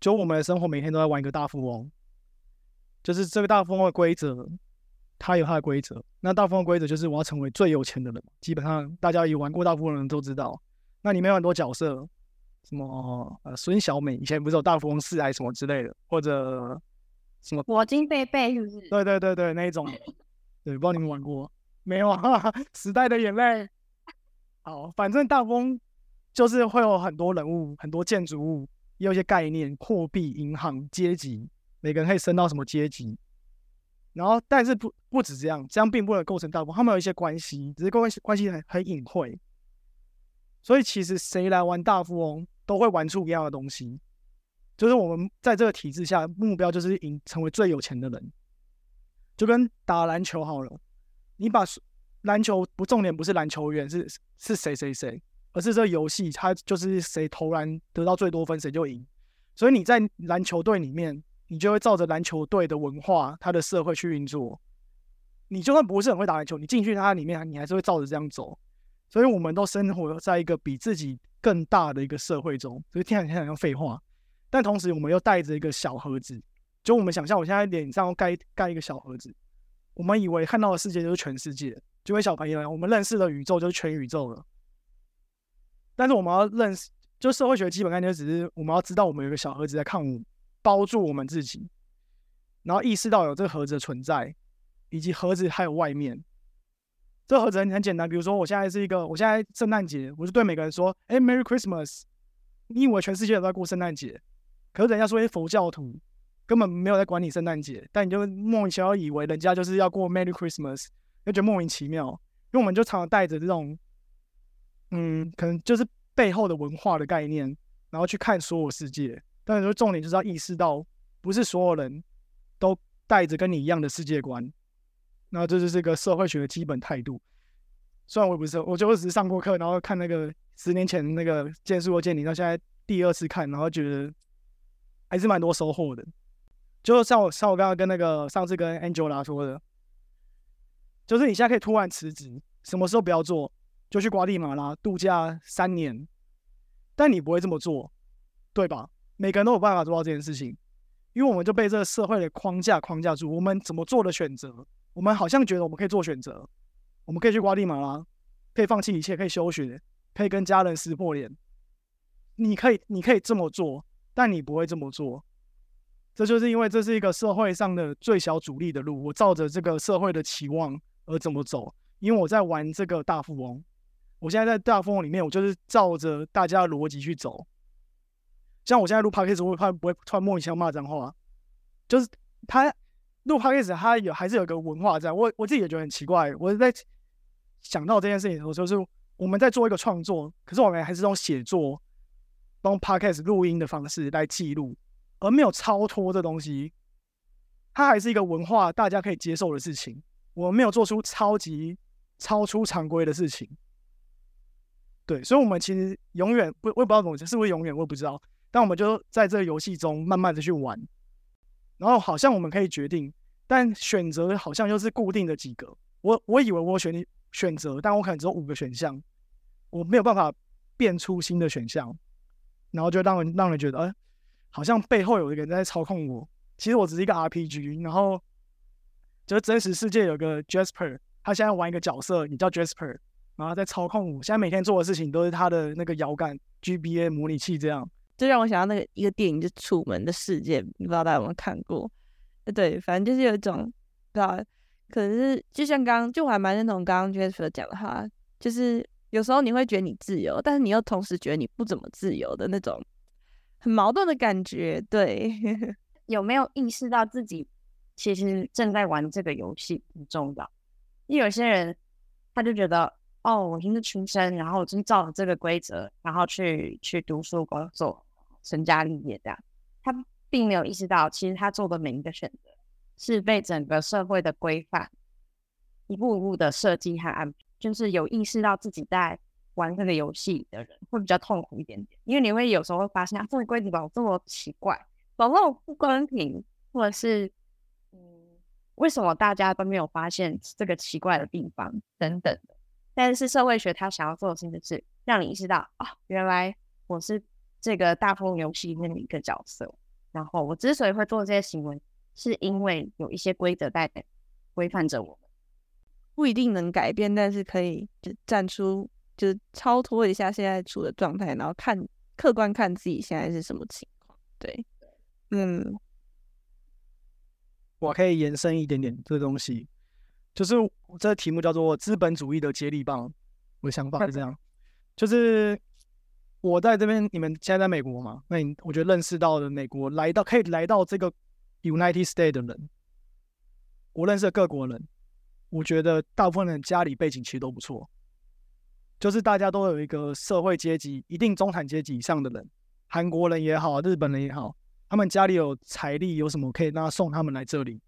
[0.00, 1.90] 就我们的生活每天都在玩一个大富翁，
[3.04, 4.48] 就是这个大富翁的规则，
[5.18, 6.02] 它有它的规则。
[6.20, 10.60] 那大富翁规则就是我要成为最有钱的人，基本上大家有玩过大富翁的人都知道。
[11.02, 12.08] 那里面有很多角色，
[12.68, 16.80] 什么呃孙小美以前不是有大富翁四还是什么之类的，或者
[17.42, 17.62] 什么？
[17.64, 18.80] 火金贝贝是不是？
[18.88, 19.86] 对对对对，那一种。
[20.64, 22.50] 对，不知道你们玩过没有啊？
[22.74, 23.68] 时代的眼泪。
[24.62, 25.78] 好，反正大风
[26.32, 31.46] 就是会有很多人物、很多建筑物，也有一些概念，货币、银行、阶级，
[31.84, 33.18] 每个人可以升到什么阶级。
[34.14, 39.38] 然后，但是不不止这样，这样并不能构成大风，他们有一些关系，只是关系关系很很隐晦。
[40.62, 44.00] 所以其实谁来玩大富翁，都会玩出一样的东西，
[44.78, 48.32] 就是我们在这个体制下，目标就是赢，成为最有钱的人。
[49.36, 50.80] 就跟打篮球好了，
[51.36, 51.64] 你把
[52.22, 55.20] 篮球不重点不是篮球员是是谁谁谁，
[55.52, 59.06] 而是这个游戏它就是谁投篮得到最多分谁就赢。
[59.54, 64.60] 所以你在篮球队里面，你就会照着篮球队的文化、它的社会去运作。
[65.48, 68.58] 你就算不是很会打篮球，你进去它里面，你还是会照着这样走。
[69.08, 74.00] 所以我们都生活在一个比自己更大的一个社会中，所以听起来像废话，
[74.50, 76.42] 但同时我们又带着一个小盒子。
[76.82, 79.32] 就我们想象，我现在脸上盖盖一个小盒子，
[79.94, 84.44] 我们以为看到的世界就是全世界，就跟小朋友，我们认识的宇宙就是全宇宙了。
[85.94, 90.20] 但是我们要认识，就社会学基本概念，只是我们要知道我们有个小盒子在看我，
[90.64, 91.68] 包住我们自己，
[92.62, 94.34] 然后意识到有这个盒子的存在，
[94.88, 96.24] 以及盒子还有外面。
[97.28, 102.02] 这盒子很很简单，比如说我现在是一个，我现在圣诞节，我就对每个人说：“哎，Merry Christmas！”
[102.68, 104.20] 你以为全世界都在过圣诞节，
[104.72, 106.00] 可是人家说是佛教徒。
[106.46, 110.88] 根本没有在管你圣诞节，但你就莫名其妙以为人家就是要过 Merry Christmas，
[111.24, 112.08] 就觉得莫名其妙。
[112.52, 113.78] 因为我们就常常带着这种，
[114.90, 117.56] 嗯，可能就是背后的文化的概念，
[117.88, 119.22] 然后去看所有世界。
[119.44, 120.84] 但是重点就是要意识到，
[121.20, 122.02] 不是所有人
[122.58, 122.76] 都
[123.06, 124.52] 带着跟你一样的世界观。
[125.28, 127.20] 那这就是个社会学的基本态度。
[128.06, 134.12] 虽然我也不是，我就只是上过课，然后看那个十年前那个《剑术和剑灵》，到现在第二次看，然后觉得
[135.08, 136.04] 还是蛮多收获的。
[136.82, 139.60] 就像我像我刚刚跟那个上次跟 Angela 说的，
[141.06, 143.50] 就是你现在可以突然辞职，什么时候不要做，
[143.88, 146.06] 就去瓜地马拉度假三年，
[146.94, 147.90] 但你不会这么做，
[148.52, 148.88] 对吧？
[149.16, 150.56] 每个人都有办法做到这件事情，
[151.12, 153.34] 因为我们就被这个社会的框架框架住。
[153.34, 156.48] 我们怎么做的选择，我们好像觉得我们可以做选择，
[157.04, 158.04] 我们可以去瓜地马拉，
[158.52, 159.80] 可以放弃一切，可以休学，
[160.14, 161.36] 可以跟家人撕破脸。
[162.36, 165.24] 你可以，你可以这么做，但你不会这么做。
[166.16, 171.72] 这就是因为这是一个社会上的最小阻力的路，我照着这个社会的期望而怎么走？
[172.00, 173.62] 因为我在玩这个大富翁，
[174.18, 177.46] 我现在在大富翁里面，我就是照着大家的逻辑去走。
[178.64, 181.14] 像我现在录 podcast，我怕不会突然莫名其妙骂脏话，
[181.88, 182.08] 就是
[182.46, 182.72] 他
[183.24, 185.12] 录 podcast，他有还是有个文化在。
[185.12, 186.72] 我我自己也觉得很奇怪，我在
[187.60, 188.74] 想到这件事情的时候，就是
[189.16, 191.80] 我们在做一个创作，可是我们还是用写作、
[192.60, 194.76] 帮 podcast 录音的方式来记录。
[195.20, 196.70] 而没有超脱这东西，
[197.72, 200.02] 它还是一个文化，大家可以接受的事情。
[200.34, 201.78] 我们没有做出超级
[202.18, 203.48] 超出常规的事情，
[205.06, 208.20] 对，所以，我们其实永远不，我也不知道怎么讲，是不是永远，我也不知道。
[208.54, 210.80] 但我们就在这个游戏中慢慢的去玩，
[211.76, 213.12] 然后好像我们可以决定，
[213.48, 215.76] 但选择好像又是固定的几个。
[216.02, 219.02] 我我以为我选选择，但我可能只有五个选项，
[219.70, 220.32] 我没有办法
[220.76, 221.92] 变出新的选项，
[222.70, 223.92] 然后就让人让人觉得，哎。
[224.50, 228.22] 好像背后有一个人在操控我，其实我只是一个 RPG，然后
[229.26, 232.96] 就真实世界有个 Jasper，他现在玩一个角色，你叫 Jasper，
[233.34, 234.22] 然后在操控我。
[234.22, 241.90] 现在每天做的事情都是他的那个遥感 GBA 模拟器，这样就让我想到那个一个电影，就《楚门的世界》，不知道大家有没有看过？
[242.54, 243.64] 对，反正就是有一种，
[244.12, 244.36] 不知道，
[244.90, 248.06] 可能是就像刚刚，就我还蛮认同刚刚 Jasper 讲的话，
[248.38, 252.80] 就是有时候你会觉得你自由，但是你又同时觉得你不怎么自由的那种。
[253.58, 255.32] 很矛盾的感觉，对，
[256.06, 257.48] 有没有意识到自己
[257.96, 260.50] 其实正在玩这个游戏很重要？
[261.06, 261.74] 因为有些人
[262.34, 262.92] 他就觉得，
[263.24, 268.02] 哦，我是出生，然后我就照着这个规则，然后去去读书、工作、
[268.42, 269.38] 成家立业这样，
[269.82, 272.50] 他并没有意识到，其实他做的每一个选择
[272.96, 274.90] 是被整个社会的规范
[275.88, 279.18] 一步一步的设计和安排，就是有意识到自己在。
[279.56, 284.76] 玩这个游戏的人会比较痛苦一点点，因为你会有时候会发现啊，这个规则怎么这么奇怪，
[285.16, 287.30] 怎么不公平，或者是
[287.92, 287.98] 嗯，
[288.74, 292.53] 为什么大家都没有发现这个奇怪的地方等等的。
[292.94, 296.54] 但是社会学它想要做的事情是让你意识到哦，原来
[296.86, 297.22] 我是
[297.60, 299.74] 这个大富翁游戏里面的一个角色，
[300.12, 301.80] 然后我之所以会做这些行为，
[302.14, 303.90] 是因为有一些规则在
[304.54, 305.30] 规范着我们，
[306.14, 308.88] 不一定能改变，但是可以就站出。
[309.16, 314.18] 就是超脱一下现在处的状态，然后看客观看自己现在是什么情况。
[314.40, 314.66] 对，
[315.30, 315.78] 嗯，
[317.78, 319.68] 我可以延伸一点点这东西，
[320.34, 320.54] 就是
[320.98, 323.12] 这个题目叫做资本主义的接力棒。
[323.60, 324.36] 我的想法是这样，
[324.94, 325.58] 就是
[326.42, 328.22] 我在这边，你们现在在美国嘛？
[328.28, 331.10] 那你我觉得认识到的美国来到可以来到这个
[331.62, 332.68] United States 的人，
[333.94, 334.86] 我认识的各国人，
[335.48, 337.88] 我觉得大部分人家里背景其实都不错，
[339.00, 342.46] 就是大家都有一个社会阶级，一定中产阶级以上的人，
[342.88, 344.54] 韩国人也好，日本人也好，
[344.90, 347.80] 他们家里有财力，有什么可以让他送他们来这里，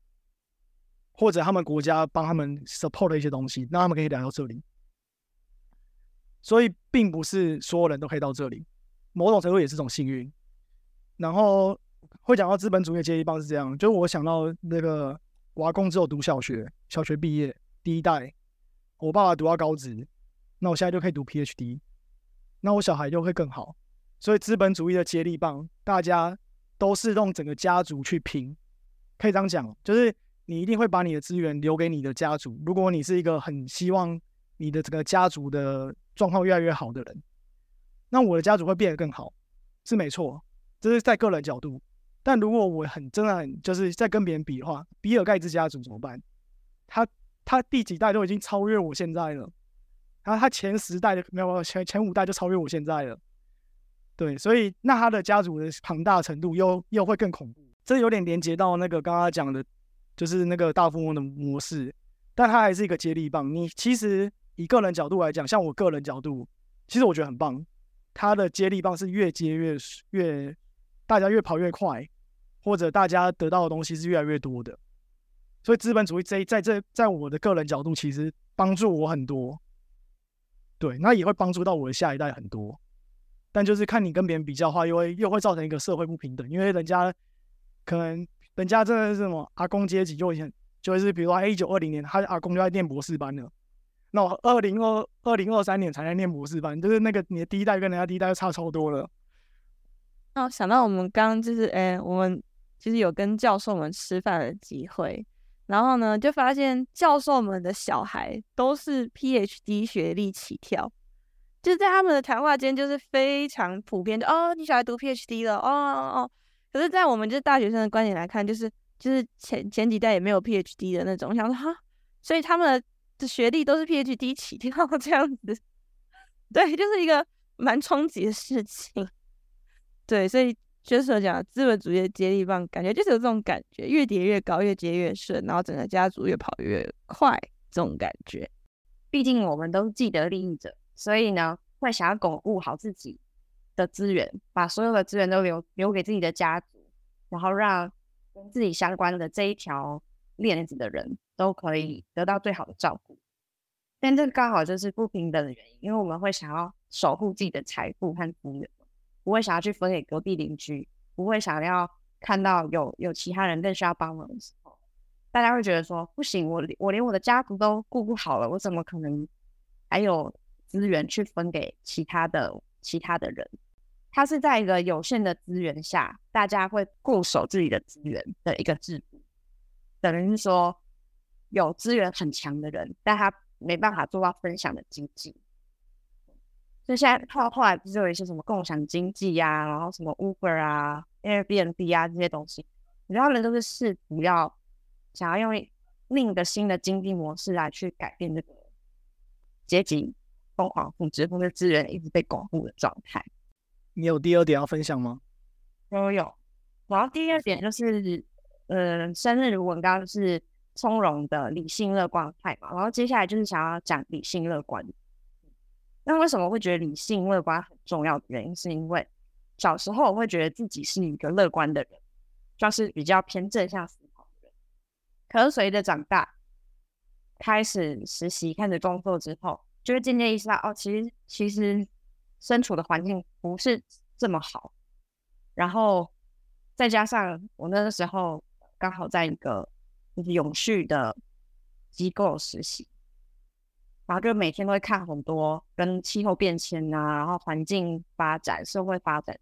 [1.17, 4.63] 或者他们国家帮他们 support 的一些东西，那他们可以来到这里。
[6.43, 8.65] 所以并不是所有人都可以到这里，
[9.13, 10.31] 某种程度也是种幸运。
[11.17, 11.77] 然后
[12.21, 15.19] 会讲到资本主义的阶级棒是这样，就是我想到那个
[15.55, 18.33] 我阿公只有读小学，小学毕业第一代，
[18.99, 20.07] 我爸爸读到高职，
[20.59, 21.81] 那我现在就可以读 PhD，
[22.61, 23.75] 那我小孩就会更好。
[24.21, 26.39] 所以资本主义的接力棒，大家
[26.79, 28.57] 都是用整个家族去拼，
[29.19, 30.15] 可以这样讲，就是
[30.47, 32.61] 你一定会把你的资源留给你的家族。
[32.65, 34.19] 如果你是一个很希望
[34.57, 37.23] 你的这个家族的状况越来越好的人，
[38.09, 39.33] 那我的家族会变得更好，
[39.85, 40.43] 是没错，
[40.81, 41.81] 这是在个人角度。
[42.23, 46.21] 但如果我很真的很就是在跟别人比的话，比尔盖茨家族怎么办？
[46.87, 47.07] 他
[47.45, 49.49] 他第几代都已经超越我现在了，
[50.25, 53.19] 然后他前十代的没有前前五代就超越我现在了。
[54.17, 57.61] 对，所以那他的家族的庞大程度又又会更恐怖。
[57.85, 59.65] 这有点连接到那个刚刚讲的，
[60.17, 61.95] 就是那个大富翁的模式，
[62.35, 63.55] 但它还是一个接力棒。
[63.55, 64.33] 你其实。
[64.59, 66.49] 以个人角度来讲，像我个人角度，
[66.89, 67.63] 其实我觉得很棒。
[68.15, 69.77] 它的接力棒是越接越
[70.13, 70.57] 越，
[71.07, 72.03] 大家越跑越快，
[72.63, 74.79] 或者大家得到的东西是越来越多的。
[75.63, 79.61] 所以资本主义这在这在我的个人角度，其实帮助我很多。
[80.79, 82.81] 对，那也会帮助到我的下一代很多。
[83.53, 87.13] 但就是看你跟别人比较的话，又会又会造成一个社会不平等，因为人家
[87.85, 93.49] 可能人家真的是什么阿公阶级，就以前就是比如说一九二零年，他阿公就在念博士班了。
[94.13, 99.09] 那我二零二二零二三年才在念博士班，就是那个你的第一代跟人家第一代差超多了。
[100.35, 102.43] 那我，想到我们刚就是，哎，我们
[102.79, 105.27] 其实有跟教授们吃饭的机会，
[105.67, 110.91] 然后呢，就发现教授们的小孩都是 PhD 学历起跳，
[111.63, 116.31] 就是在他们的谈话间就是非常普遍，就哦，你小孩读 PhD 了，哦哦哦。
[116.77, 121.75] 可是，在我们就是大学生的观点来看，就是就是前前几代也没有 PhD 的那种，想说哈，
[122.23, 122.87] 所以他们的。
[123.27, 125.59] 学历都是 PhD 起跳 这样子，
[126.53, 129.09] 对，就是一个蛮冲击的事情。
[130.05, 137.35] 对，所以就是讲资本主义的接力棒，感觉就是有这种感觉，越叠越高，越接越顺，然后整个家族越跑越快，
[137.71, 138.47] 这种感觉。
[139.09, 143.19] 毕竟我们都是既得利益者，所以呢，会想要巩固好自己
[143.77, 146.67] 的资源，把所有的资源都留留给自己的家族，
[147.29, 147.93] 然后让
[148.35, 150.03] 跟自己相关的这一条
[150.35, 151.17] 链子的人。
[151.39, 153.19] 都可以得到最好的照顾，
[154.01, 158.67] 但这刚好就是不平等的原因，因为我们会想要守护自己的财富和资源，
[159.23, 161.87] 不会想要去分给隔壁邻居，不会想要
[162.21, 164.79] 看到有有其他人更需要帮忙的时候，
[165.31, 169.29] 大家会觉得说不行，我我连我的家族都顾不好了，我怎么可能
[169.91, 170.35] 还有
[170.65, 173.47] 资源去分给其他的其他的人？
[174.17, 179.21] 它是在一个有限的资源下，大家会固守自己的资源的一个制度，
[180.01, 180.75] 等于是说。
[181.51, 185.35] 有资源很强的人，但他没办法做到分享的经济。
[186.85, 192.67] 所以现在后后来不是有一些什么共享经济呀，然后什么 Uber 啊、Airbnb 啊这些东西，
[193.07, 194.53] 你知道人都是试图要
[195.15, 195.67] 想要用
[196.09, 198.53] 另一个新的经济模式来去改变这个
[199.67, 200.13] 阶级
[200.57, 203.25] 疯狂复制或者资源一直被巩固的状态。
[203.97, 205.21] 你有第二点要分享吗？
[205.91, 206.33] 都有。
[206.87, 208.25] 然后第二点就是，
[208.69, 210.41] 呃，生日如文刚是。
[210.79, 214.87] 从容的理性乐观派嘛，然后接下来就是想要讲理性乐观。
[216.05, 219.09] 那为什么会觉得理性乐观很重要的原因，是因为
[219.57, 221.99] 小时候我会觉得自己是一个乐观的人，
[222.59, 224.53] 就是比较偏正向思考的人。
[225.31, 226.29] 可是随着长大，
[227.39, 231.89] 开始实习、开始工作之后，就会渐渐意识到，哦，其实其实
[232.47, 233.83] 身处的环境不是
[234.17, 234.73] 这么好。
[235.55, 236.11] 然后
[236.75, 238.45] 再加上我那个时候
[238.79, 239.69] 刚好在一个。
[240.17, 241.15] 就是永续的
[241.91, 242.89] 机构实习，
[244.07, 249.39] 然后就每天都会看很多跟气候变迁啊，然后环境发展、社会发展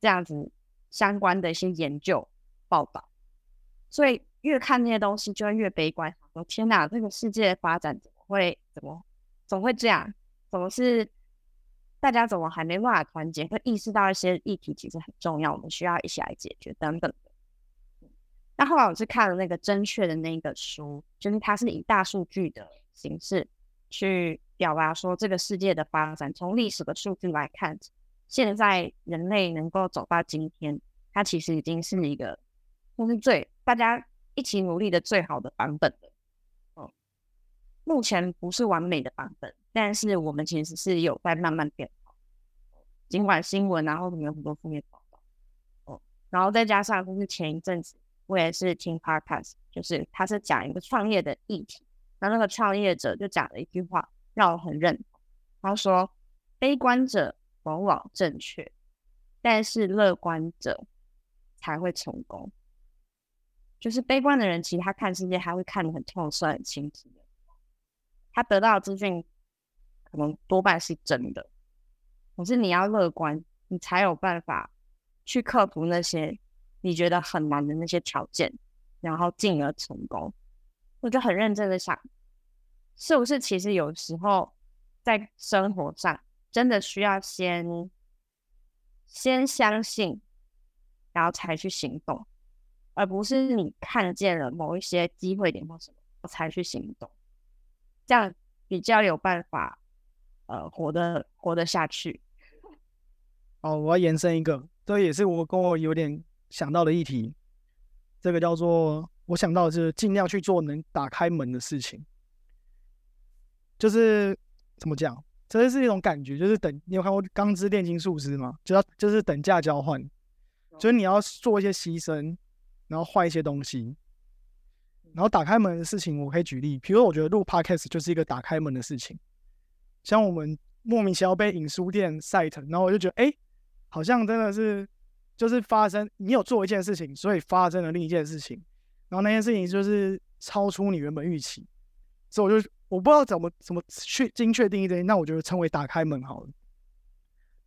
[0.00, 0.50] 这样子
[0.90, 2.26] 相关的一些研究
[2.66, 3.08] 报道，
[3.88, 9.00] 所以越看那些东西就会越悲观，说天哪，这个世界发展怎么会怎么
[9.46, 10.12] 总会这样？
[10.50, 11.08] 怎么是
[12.00, 13.46] 大家怎么还没办法团结？
[13.46, 18.10] 会意识到一些议题其实很重要，我们需要一起来解决等等的。
[18.56, 23.46] 那后来我是看了那个正确的那个书，就是它是以大数据的形式
[23.90, 27.78] 去表达说这个世界的发展，从历史的数据来看，
[28.28, 30.80] 现在人类能够走到今天，
[31.12, 32.38] 它其实已经是一个，
[32.96, 36.12] 或是最大家一起努力的最好的版本了。
[36.76, 36.90] 嗯，
[37.84, 42.14] 目前不是完美的版本，但是我们其实是有在慢慢变好。
[43.08, 45.20] 尽管新闻然后有很多负面报道，
[45.84, 47.96] 哦，然后再加上就是前一阵子
[48.26, 51.82] 我也是听 podcast，就是他是讲一个创业的议题，
[52.18, 55.20] 然后那个创业者就讲了一句话让我很认同，
[55.60, 56.10] 他说
[56.58, 58.70] ：“悲观者往往正确，
[59.42, 60.86] 但是乐观者
[61.56, 62.50] 才会成功。”
[63.80, 67.20] 就是悲观的人，其实他看世界他会看得很透彻、很清晰的，
[68.32, 69.24] 他得到的资讯
[70.10, 71.48] 可能多半是真的。
[72.36, 74.70] 可是你要乐观，你才有办法
[75.24, 76.38] 去克服那些
[76.80, 78.52] 你觉得很难的那些条件，
[79.00, 80.32] 然后进而成功。
[81.00, 81.98] 我就很认真的想，
[82.96, 84.52] 是不是其实有时候
[85.02, 87.90] 在生活上真的需要先
[89.06, 90.20] 先相信，
[91.12, 92.26] 然后才去行动，
[92.94, 97.10] 而不是你看见了某一些机会点或什么才去行动，
[98.06, 98.34] 这样
[98.68, 99.78] 比较有办法，
[100.50, 102.20] 呃，活得活得下去。
[103.60, 107.32] 哦，我要延伸一个，这也是我跟我有点想到的议题。
[108.20, 112.04] 这个叫做我想到的是尽量去做能打开门的事情，
[113.78, 114.36] 就是
[114.76, 118.58] 怎么讲，这是一种感觉，就是等你有看过《钢之炼金术师》吗？
[118.64, 120.02] 就要就是等价交换，
[120.78, 122.36] 就是你要做一些牺牲，
[122.88, 123.96] 然后换一些东西，
[125.14, 129.18] 然后打开门的事情，我可以举例，比如说我觉得录 podcast 就是一个打开门的事情，
[130.02, 133.32] 像我们莫名其妙被影书店 cite，然后我就觉得哎。
[133.92, 134.88] 好像真的是，
[135.36, 138.56] 就是发生你有做一件事情，所以发生了另一件事情，
[139.08, 141.66] 然后那件事情就是超出你原本预期，
[142.28, 146.48] 所以我就我不知道怎么怎么去精确定义这些，那我就称为打开门好了。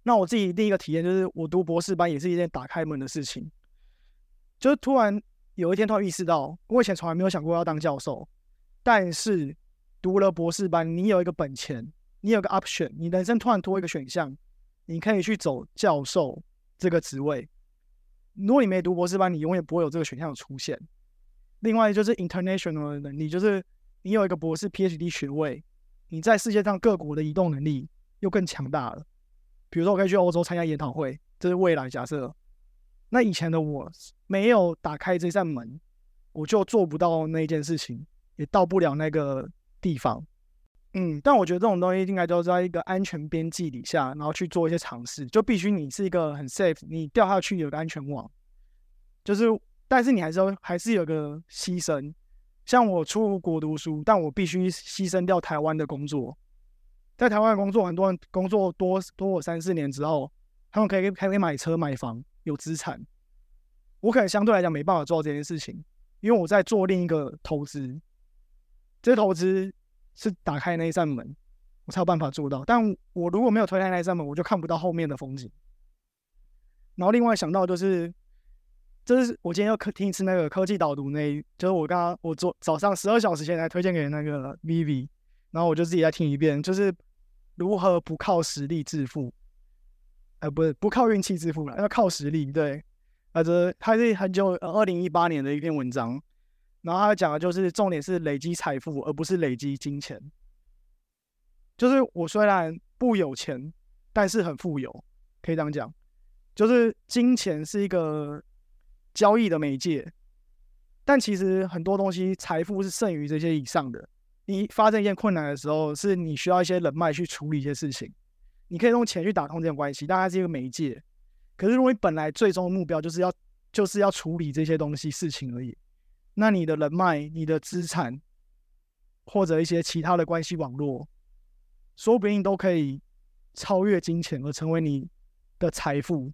[0.03, 3.51] 那我自己第一个体验就是我读博士班也是一件打开门的事情，
[4.57, 5.21] 就是突然
[5.55, 8.25] 有一天突然意识到，我以前从来没有想过要当教授，
[8.81, 9.53] 但是
[10.01, 11.85] 读了博士班，你有一个本钱，
[12.23, 14.35] 你有个 option，你人生突然多一个选项。
[14.85, 16.43] 你可以去走教授
[16.77, 17.47] 这个职位。
[18.33, 20.77] 如果你没读博士班，你永远不会有这个选项出现。
[21.61, 23.63] 另外就是 international 的能力，就是
[24.01, 25.63] 你有一个博士 PhD 学位，
[26.09, 27.87] 你在世界上各国的移动能力
[28.19, 29.05] 又更强大了。
[29.69, 32.35] 比如说，我可以去欧洲参加研讨会，这是未来假设。
[33.07, 33.89] 那以前的我
[34.27, 35.79] 没有打开这扇门，
[36.33, 38.05] 我就做不到那件事情，
[38.35, 39.49] 也到不了那个
[39.79, 40.27] 地方。
[40.95, 48.29] 嗯，但我觉得这种东西应该都在一个安全边际底下，然后去做一些尝试，就必须你是一个很 safe，你掉下去有个安全网，
[49.23, 49.45] 就是，
[49.87, 52.13] 但是你还是要还是有个牺牲。
[52.65, 56.37] 像我出国读书，但我必须牺牲掉台湾的工作，
[57.17, 60.31] 在台湾工作，很多人工作多多我三四年之后，
[60.71, 63.03] 他们可以可以买车买房有资产，
[63.99, 65.83] 我可能相对来讲没办法做到这件事情，
[66.19, 67.99] 因为我在做另一个投资，
[69.01, 69.73] 这投资。
[70.15, 71.35] 是打开那一扇门，
[71.85, 72.63] 我才有办法做到。
[72.65, 75.49] 但我如果没有推开那一扇门，我就看不到后面的风景。
[76.95, 78.13] 然后另外想到就是，
[79.03, 85.07] 这是我今天要听一次那个科技导读，那就是我刚刚我昨早上十二小时前才推荐给那个 Vivi，
[85.51, 86.93] 然后我就自己再听一遍，就是
[87.55, 89.33] 如何不靠实力致富，
[90.39, 92.51] 呃，不是不靠运气致富了，要靠实力。
[92.51, 92.83] 对，
[93.31, 96.21] 啊，这它是很久二零一八年的一篇文章。
[96.83, 100.21] 然后他讲的就是重点是累积财富，而不是累积金钱。
[101.75, 103.73] 就是我虽然不有钱，
[104.13, 105.03] 但是很富有，
[105.41, 105.91] 可以这样讲。
[106.53, 108.43] 就是金钱是一个
[109.13, 110.07] 交易的媒介，
[111.03, 114.07] 但其实很多东西财富是胜于这些以上的。
[114.45, 118.13] 你发生一件困难的时候，是你需要一些人脉去处理一些事情。
[118.67, 121.01] 你可以用钱去打通这种关系，但它是一个媒介。
[121.55, 123.31] 可是如果你本来最终的目标就是要
[123.71, 125.75] 就是要处理这些东西事情而已。
[126.35, 128.19] 那你的人脉、你的资产，
[129.25, 131.07] 或者一些其他的关系网络，
[131.95, 132.99] 说不定都可以
[133.53, 135.07] 超越金钱而成为你
[135.59, 136.33] 的财富。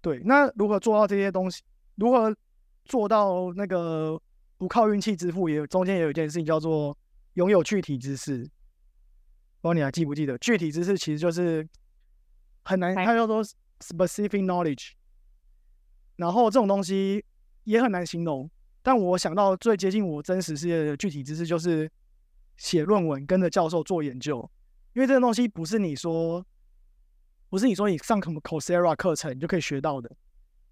[0.00, 1.62] 对，那如何做到这些东西？
[1.96, 2.34] 如何
[2.86, 4.18] 做到那个
[4.56, 5.48] 不靠运气致富？
[5.48, 6.96] 也中间也有一件事情叫做
[7.34, 8.38] 拥有具体知识。
[8.38, 8.50] 不知
[9.68, 10.38] 道你还记不记得？
[10.38, 11.68] 具体知识其实就是
[12.64, 13.44] 很难，它叫做
[13.80, 14.92] specific knowledge。
[16.16, 17.22] 然后这种东西。
[17.64, 18.50] 也很难形容，
[18.82, 21.90] 但我想到最接近我真实世界的具体知识就是
[22.56, 24.48] 写论文，跟着教授做研究。
[24.94, 26.44] 因为这个东西不是你说，
[27.48, 30.10] 不是你说你上什么 Coursera 课程你就可以学到的，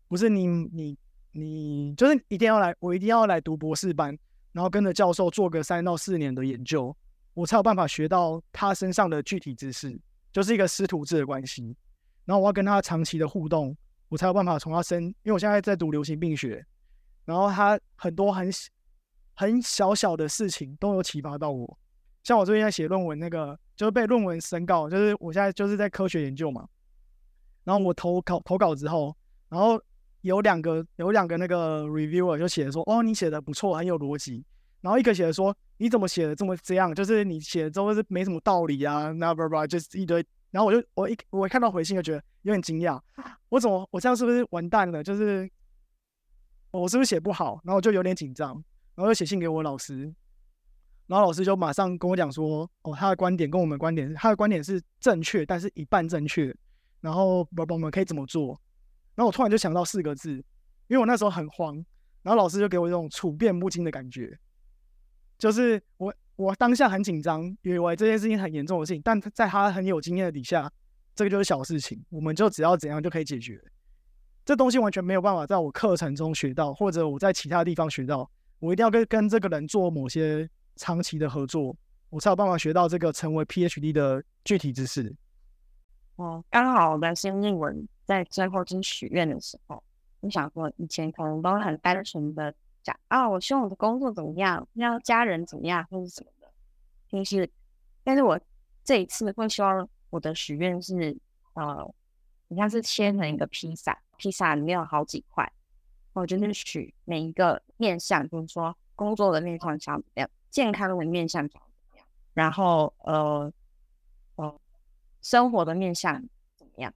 [0.09, 0.97] 不是你你
[1.33, 4.19] 你就是一定要来，我一定要来读博士班，
[4.53, 6.95] 然后跟着教授做个三到四年的研究，
[7.35, 9.99] 我才有办法学到他身上的具体知识，
[10.33, 11.77] 就是一个师徒制的关系。
[12.27, 13.75] 然后我要跟他长期的互动，
[14.09, 16.65] 我才有办法从他身，因为我现在在读流行病学，
[17.25, 18.51] 然后他很多很
[19.35, 21.79] 很小小的事情都有启发到我。
[22.23, 26.69] 像我最近在写论文，那个就是被论文审稿，就是我现在就是在科学研究嘛。
[27.65, 29.17] 然后我投稿投稿之后，
[29.49, 29.81] 然后
[30.23, 34.45] 有两个有两个那个 reviewer 就写的说，哦，你写的不错，很有逻辑。
[34.81, 36.95] 然后一个写的说，你怎么写的这么这样？
[36.95, 40.25] 就是你写的都是没什么道理啊，那不不就是一堆。
[40.51, 43.01] 然后我就我一我看到回信就觉得有点惊讶，
[43.51, 45.03] 我怎么我这样是不是完蛋了？
[45.03, 45.49] 就是
[46.71, 47.61] 我是不是写不好？
[47.65, 48.53] 然后我就有点紧张，
[48.95, 50.13] 然后就写信给我老师，
[51.07, 56.55] 然后老师就马上跟我讲说，哦，他的观点跟我们观点，他的观点是正确，但是一半正确。
[57.01, 58.49] 然后不不，我们可以怎么做？
[59.15, 60.33] 然后我突然就想到四个字，
[60.87, 61.75] 因为我那时候很慌，
[62.23, 64.39] 然后老师就给我一种处变不惊的感觉，
[65.39, 70.71] 就是我我当下很紧张，以为这件事情很严重的事情，但在他很有经验的底下，
[71.15, 73.59] 这个就是小事情，我们就只要怎样就可以解决。
[74.51, 78.29] 这东西完全没有办法在我课程中学到，或者我在其他地方学到，
[78.59, 81.73] 我一定要跟跟这个人做某些长期的合作，
[82.09, 85.15] 我才有办法学到这个成为 PhD 的具体知识。
[86.17, 89.81] 哦，刚好我的新英文在最后去许愿的时候，
[90.19, 96.49] 我想说以前可能都很单纯的讲啊，我希望我的工作怎么样，要家人怎么样，或是什么的，
[97.07, 97.49] 平时，
[98.03, 98.37] 但是我
[98.83, 101.17] 这一次会希望我的许愿是，
[101.53, 101.95] 呃，
[102.49, 105.51] 你像是切成一个披萨，披萨里面有好几块，
[106.13, 113.53] 我就是许每一个面向，比如说工作的面向长怎么样，健康的面向长怎么样，然后呃。
[115.23, 116.19] 生活的面向
[116.57, 116.91] 怎么样？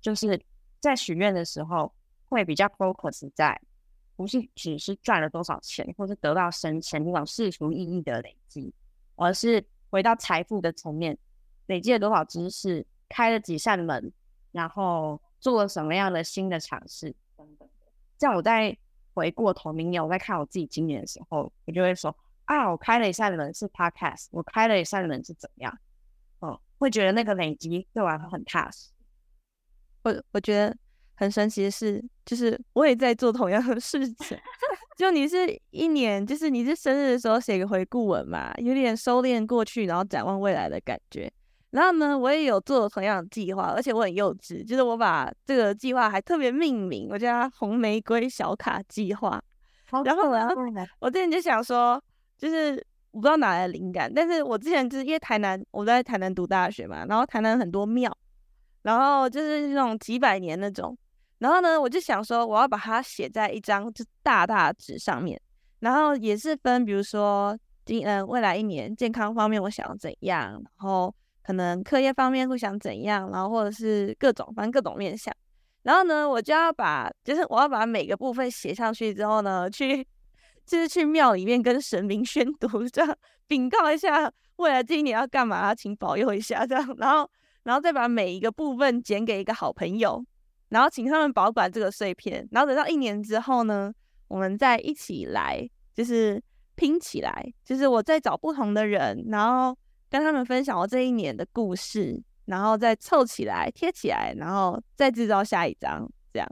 [0.00, 0.40] 就是
[0.78, 1.92] 在许愿的时候，
[2.28, 3.60] 会比较 focus 在
[4.14, 8.72] 不是只是赚了多少钱，或是得到升迁那种世俗意义的累积，
[9.16, 11.18] 而是回到财富的层面，
[11.66, 14.12] 累积了多少知识，开了几扇门，
[14.52, 17.68] 然后做了什么样的新的尝试等等。
[18.18, 18.76] 这样我在
[19.14, 22.12] 回过头，明年我在看我自己今年的时候，我就会说
[22.46, 25.78] 啊，我开了一扇门是 podcast，我开了一扇门是怎么样？
[26.78, 28.90] 会觉得那个累积对我来说很踏实。
[30.02, 30.76] 我我觉得
[31.14, 34.36] 很神奇的是，就是我也在做同样的事情。
[34.98, 41.32] 就你是一年，就是你是生日的时候写个回顾文嘛，有点收敛过去，然后展望未来的感觉。
[41.76, 49.40] 然后呢，我也有做同样的计划，而且我很幼稚，就是我把这个计划还特别命名，我叫它“红玫瑰小卡计划”。
[50.04, 50.48] 然后呢，
[50.98, 52.02] 我之前就想说，
[52.38, 52.84] 就是。
[53.12, 58.14] 我不知道哪来的灵感，但是我之前就是因为台南，我在台南读大学嘛，然后台南很多庙，
[58.82, 60.94] 然后就是那种几百年那种，
[61.38, 65.40] 然后呢，我就想说我要把它写在一张就大大纸上面，
[65.80, 71.14] 然后也是分，比如说今嗯未来一年健康方面我想要怎样，然后
[71.46, 75.32] 可能课业方面会想怎样，然后或者是各种反正各种面向，
[75.82, 80.06] 然后呢，我就要把就是我要把每个部分写上去之后呢，去。
[80.66, 83.16] 就是去庙里面跟神明宣读，这样
[83.46, 87.30] 禀告一下未来这一年要干嘛，请保佑一下，这样，然后，
[87.62, 90.20] 然后再把每一个部分剪给一个好朋友，
[90.70, 93.92] 然后请他们保管这个碎片，然后等到一年之后呢，
[94.26, 96.42] 我们再一起来，就是
[96.74, 99.78] 拼起来，就是我再找不同的人，然后
[100.10, 106.48] 跟他们分享我这一年的故事，然后再凑起来贴起来，然后再制造下一张，这样，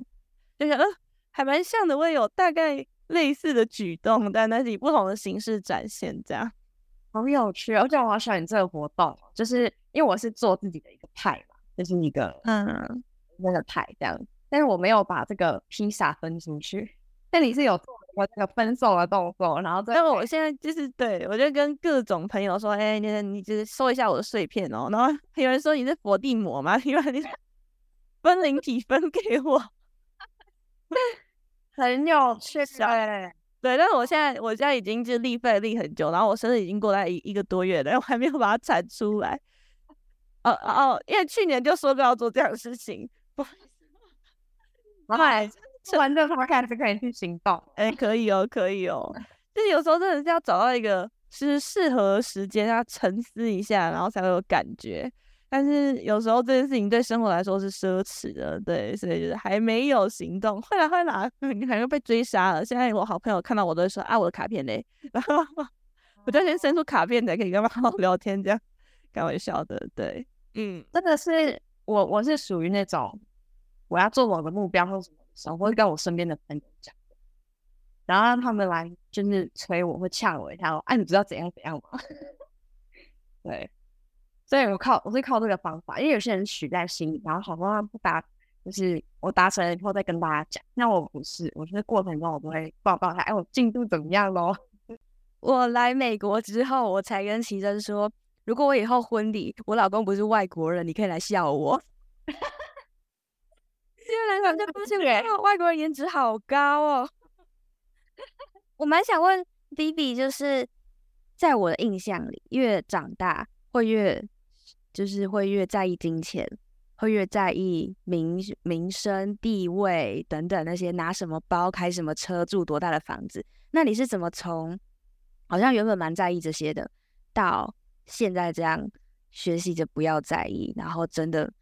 [0.58, 0.84] 就是呃
[1.30, 2.86] 还蛮像的，我也有大概。
[3.08, 6.50] 类似的举动，但那是以不同的形式展现，这样
[7.12, 7.74] 好有趣。
[7.74, 13.04] 而且我好喜欢你这个活动，就是因为我是做自己的一个派嘛，就是一个嗯
[13.36, 14.18] 那个派这样。
[14.48, 16.96] 但是我没有把这个披萨分出去。
[17.30, 24.88] 那你是有做我这个分手的动作，然后但我现在就是对我就跟各种朋友说，哎，你你就是收一下我的碎片哦。
[24.90, 26.78] 然后 有人说你是佛地魔吗？
[26.84, 27.22] 因 为你
[28.22, 29.62] 分灵体分给我。
[31.72, 39.40] 很有趣，对对，但是我现在我现在已经就立费立很久，然后我生日已经过来一一个多月了，我还没有把它产出来。
[40.44, 43.68] 哦哦，因为去年就说过要做这样的事情，不好意思。
[45.08, 45.24] 然后
[45.84, 49.14] 来吃完这个开始可以去行动，哎，可以哦，可以哦。
[49.54, 55.10] 就是有时候真的是要找到一个是适合时间，要沉思一下，然后才会有感觉。
[55.48, 60.60] 但是有时候这件事情对生活来说是奢侈的，对，所以就是还没有行动。
[60.62, 62.64] 会来会来，你可能被追杀了。
[62.64, 65.36] 现在我好朋友看到我都会说啊，我的卡片嘞， 然后
[66.26, 68.58] 我就先伸出卡片才可以跟他好好聊天，这样
[69.12, 69.80] 开玩笑的。
[69.94, 73.16] 对，嗯，真的是我，我是属于那种
[73.86, 75.18] 我要做某个目标或什么
[75.50, 76.94] 我会跟我身边的朋友讲，
[78.06, 81.98] 然后让他们来就是催我或呛我一下，哎、你知道怎样怎样吗？
[83.42, 83.70] 对，
[84.46, 88.24] 所以我靠，我是靠这个方法，因为有些人许在心里，然后好多人不达，
[88.64, 90.64] 就是我达成了以后再跟大家讲。
[90.74, 94.56] 那我不是，我就是过程中我都会报告他，哎，我进度怎么样咯？
[95.40, 98.10] 我来美国之后，我才跟奇珍说，
[98.44, 101.82] 如果我以后婚礼我老公不是外国人，你可以来笑我。
[104.14, 107.08] 现在就发现，哇，外国人颜值好高哦。
[108.76, 109.44] 我蛮想问
[109.76, 110.68] B B，就是
[111.36, 114.22] 在我的印象里，越长大会越
[114.92, 116.46] 就是会越在意金钱，
[116.96, 123.44] 会越在意名名声、地位等等那些，拿什么包、开什么车、住多大的房子。
[123.72, 124.78] 那你是怎么从
[125.48, 126.90] 好像原本蛮在意这些的，
[127.32, 127.74] 到
[128.06, 128.88] 现在这样
[129.30, 131.52] 学习着不要在意，然后真的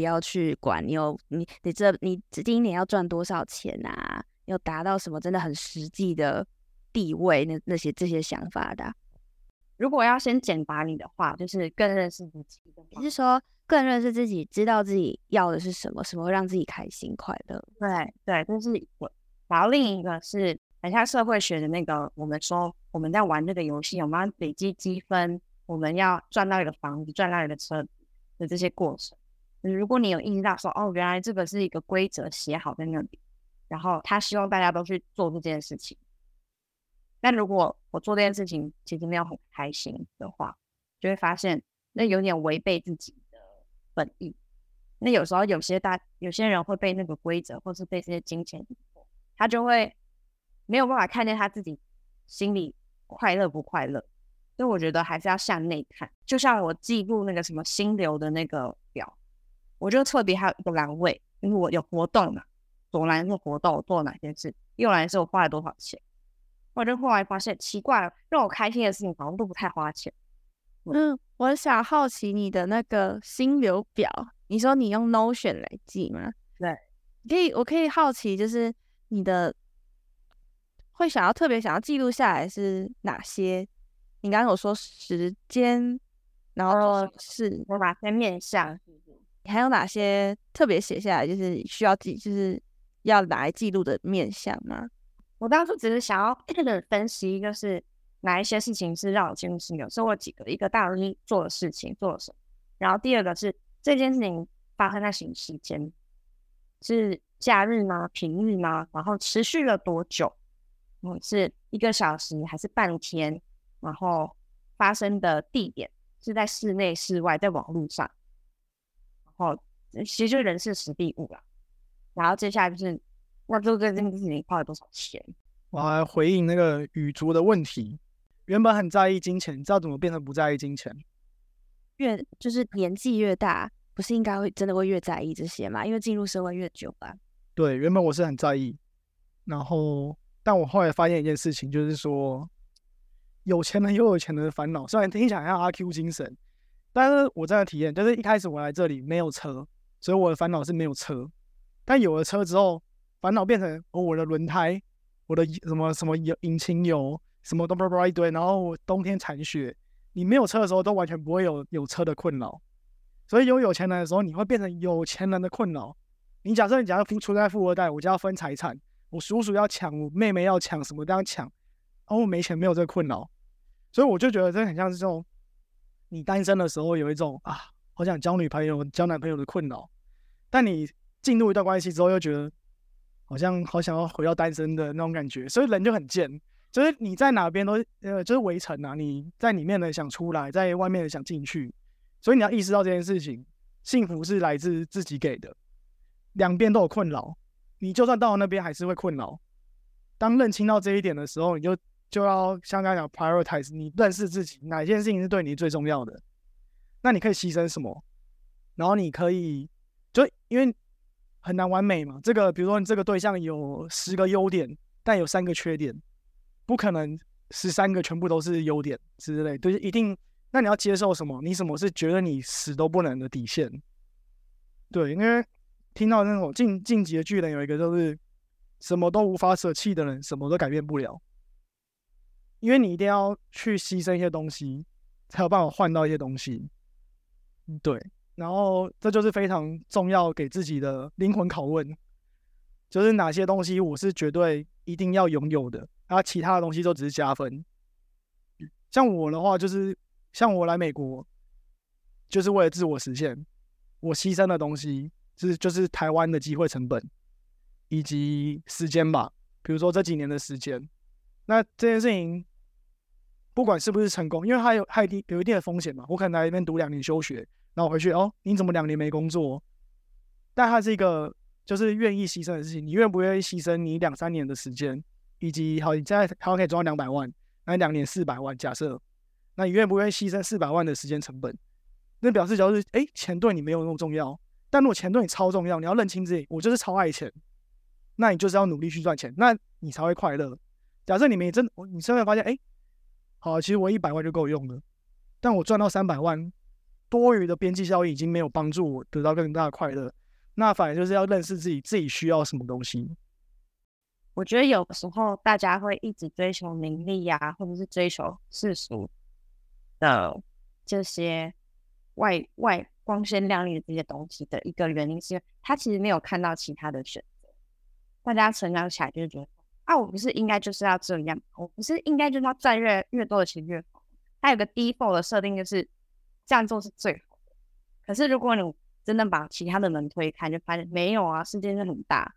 [0.00, 4.24] 不要去管你有你你这你今年要赚多少钱啊？
[4.46, 6.44] 要达到什么真的很实际的
[6.90, 7.44] 地位？
[7.44, 8.90] 那那些这些想法的、
[9.76, 17.62] 如果要先简答你的话，就是更认识自己的话你是说更认识自己，知道自己要的是什么，什么会让自己开心快乐？
[17.78, 19.12] 对对，这是我。
[19.48, 27.86] 然后另一个是很像社会学的那个，我们说我们在玩这个游戏，我们要累积积分，我们要赚到一个房子，赚到一个车
[28.38, 29.16] 的这些过程。
[29.62, 33.18] 如果你有意识到说，哦，原来这个是一个规则写好在那里，
[33.68, 35.96] 然后他希望大家都去做这件事情。
[37.20, 40.56] 但如果我做这件事情其实没有很开心的话，
[41.00, 43.38] 就会发现那有点违背自己的
[43.92, 44.34] 本意。
[44.98, 48.66] 那有时候有些大有些人会被那个规则，或是被这些金钱，
[49.36, 49.94] 他就会
[50.64, 51.78] 没有办法看见他自己
[52.26, 52.74] 心里
[53.06, 54.00] 快乐不快乐。
[54.56, 56.10] 所以我觉得还是要向内看。
[56.26, 59.18] 就像我记录那个什么心流的那个表，
[59.80, 62.42] 我就特别还有一个栏位，因为我有活动嘛，
[62.90, 65.98] 左栏是活动我做了哪些事，右栏是我花了多少钱。
[66.74, 70.12] 我就后来发现奇怪了，让我开心的事情好像都不太花钱。
[70.84, 74.10] 嗯，我想好奇你的那个心流表，
[74.48, 76.30] 你说你用 Notion 来记吗？
[76.58, 76.76] 对，
[77.28, 78.72] 可以，我可以好奇，就是
[79.08, 79.54] 你的
[80.92, 83.66] 会想要特别想要记录下来是哪些？
[84.20, 85.98] 你刚刚有说时间，
[86.54, 88.78] 然后哦是我哪些面向？
[89.50, 92.62] 还有哪些特别写下来，就是需要记，就是
[93.02, 94.88] 要来记录的面向吗？
[95.38, 96.34] 我当初只是想要
[96.88, 97.82] 分析，就是
[98.20, 102.36] 哪一些事情是让我进入心流，所以我几个，一个大约做的事情做了什么，
[102.78, 104.46] 然后第二个是这件事情
[104.76, 105.92] 发生在什么时间，
[106.82, 108.08] 是假日吗？
[108.12, 108.86] 平日吗？
[108.92, 110.32] 然后持续了多久？
[111.02, 113.40] 嗯，是一个小时还是半天？
[113.80, 114.30] 然后
[114.76, 115.90] 发生的地点
[116.20, 118.10] 是在室内、室外，在网络上，
[119.40, 119.56] 后
[120.04, 121.42] 其实就是人事实地物啦。
[122.14, 123.00] 然后接下来就是，
[123.46, 125.24] 那做这件事情花了多少钱？
[125.70, 127.98] 我还回应那个雨竹的问题，
[128.46, 130.94] 原本很在意金钱，你知道怎么变成不在意金钱？
[131.96, 135.84] 越就是年纪越大，不是应该会真的会越在意这些吗？
[135.86, 137.14] 因为进入社会越久吧，
[137.54, 138.76] 对，原本我是很在意，
[139.44, 142.48] 然后但我后来发现一件事情，就是说
[143.44, 146.36] 有钱人有有钱人的烦恼，虽然听起来像阿 Q 精神，
[146.92, 149.66] 但是我真的体验就是一开始我来这里没有车，
[150.00, 151.30] 所以我的烦恼是没有车，
[151.84, 152.82] 但有了车之后，
[153.20, 154.80] 烦恼变成哦我的轮胎，
[155.26, 159.74] 我的什么什么油引擎油，什么都叭叭一堆，然后我冬天铲雪，
[160.14, 162.60] 你没有车的时候都完全不会有有车的困扰，
[163.28, 165.96] 所以有有钱人的时候，你会变成有钱人的困扰。
[166.42, 168.76] 你假设你假如富出在富二代，我就要分财产，
[169.10, 171.52] 我叔叔要抢，我妹妹要抢，什么都要抢，然
[172.06, 173.30] 后我没钱没有这个困扰，
[173.92, 175.24] 所以我就觉得这很像是这种
[176.10, 177.56] 你单身的时候有一种啊，
[177.94, 179.88] 好想交女朋友、交男朋友的困扰，
[180.50, 180.86] 但你
[181.22, 182.50] 进入一段关系之后又觉得
[183.24, 186.40] 好像好想要回到单身的那种感觉，所以人就很贱，
[186.72, 191.72] 就是你在哪边都呃就是围城啊，你在里面的想出来，在外面的想进去，
[192.20, 193.46] 所以你要意识到这件事情，
[193.82, 195.56] 幸福是来自自己给的。
[196.34, 197.36] 两边都有困扰，
[197.78, 199.40] 你就算到了那边还是会困扰。
[200.18, 201.76] 当认清到这一点的时候，你就
[202.10, 206.20] 就要像刚才讲 prioritize，你认识自己哪件事情是对你最重要的，
[207.02, 208.04] 那你可以牺牲什么，
[208.74, 209.68] 然后你可以
[210.12, 210.74] 就因为
[211.40, 212.20] 很难完美嘛。
[212.22, 215.94] 这个比如说你这个对象有十个优点，但有三个缺点，
[216.66, 217.18] 不可能
[217.50, 220.16] 十三个全部都是优点之类，就是一定。
[220.50, 221.40] 那你要接受什么？
[221.42, 223.70] 你什么是觉得你死都不能的底线？
[224.90, 225.44] 对，因为。
[225.92, 228.16] 听到那种晋晋级的巨人有一个就是
[228.78, 231.20] 什么都无法舍弃的人，什么都改变不了，
[232.60, 234.86] 因为你一定要去牺牲一些东西，
[235.28, 236.68] 才有办法换到一些东西。
[237.82, 238.00] 对，
[238.34, 241.96] 然后这就是非常重要给自己的灵魂拷问，
[242.88, 247.64] 就是哪些东西我是绝对一定要拥有的，啊，其他的东西都只是加分。
[248.90, 249.96] 像我的话，就是
[250.32, 251.24] 像我来美国，
[252.28, 253.46] 就是为了自我实现，
[254.00, 257.00] 我牺牲的东西是就是台湾的机会成本
[257.88, 259.32] 以及时间吧。
[259.62, 260.88] 比如说这几年的时间，
[261.46, 262.44] 那这件事情
[263.52, 266.04] 不管是不是成功，因为它有它一定有一定的风险嘛。
[266.08, 269.62] 我可能来这边读两年休学，然后回去哦，你怎么两年没工作？
[270.54, 271.34] 但它是一个
[271.64, 275.02] 就是愿意牺牲的事情，你愿不愿意牺牲你两三年的时间，
[275.38, 277.32] 以及好你现在台湾可以赚两百万，
[277.64, 279.00] 那两年四百万，假设，
[279.54, 281.56] 那你愿不愿意牺牲四百万的时间成本？
[282.20, 284.38] 那表示假如是哎钱对你没有那么重要，
[284.68, 287.32] 但如果钱对你超重要，你要认清自己，我就是超爱钱。
[288.16, 290.54] 那你就是要努力去赚钱，那你才会快乐。
[291.06, 292.58] 假设你没真，你真的发现，哎，
[293.40, 294.80] 好，其实我一百万就够用了，
[295.40, 296.52] 但我赚到三百万，
[297.08, 300.12] 多余的边际效益已经没有帮助我得到更大的快乐。
[300.54, 303.16] 那反而就是要认识自己，自己需要什么东西。
[304.34, 309.08] 我觉得有时候大家会一直追求名利呀，或者是追求世俗
[309.98, 310.38] 的
[310.84, 311.52] 这些
[312.16, 317.48] 外外光鲜亮丽的这些东西的一个原因，是他其实没有看到其他的选择。
[318.22, 319.48] 大家成长起来就是觉得
[319.90, 324.00] 啊，我不是应该就是要这样，我不是应该就是要赚越越多的钱越好。
[324.40, 325.82] 它有个 default 的设定就是
[326.46, 327.52] 这样做是最好的。
[328.06, 328.62] 可是如果你
[329.02, 332.32] 真的把其他的门推开，就发现没有啊，世界是很大，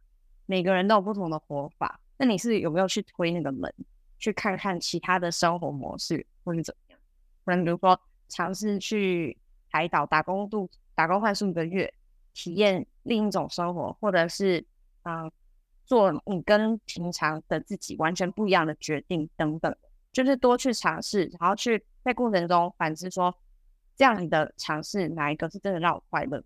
[0.47, 1.99] 每个人都有不同的活法。
[2.17, 3.71] 那你是有没有去推那个门，
[4.17, 6.99] 去看看其他的生活模式，或是怎么样？
[7.45, 9.37] 可能比如说尝试去
[9.69, 11.93] 海岛打工度打工换数一个月，
[12.33, 14.65] 体验另一种生活，或者是
[15.03, 15.29] 啊。
[15.85, 19.75] 做你跟平常的自己完全不一样的决定等等，
[20.11, 23.35] 就是多去尝试，然后去在过程中反思说，
[23.95, 26.43] 这样你的尝试哪一个是真的让我快乐？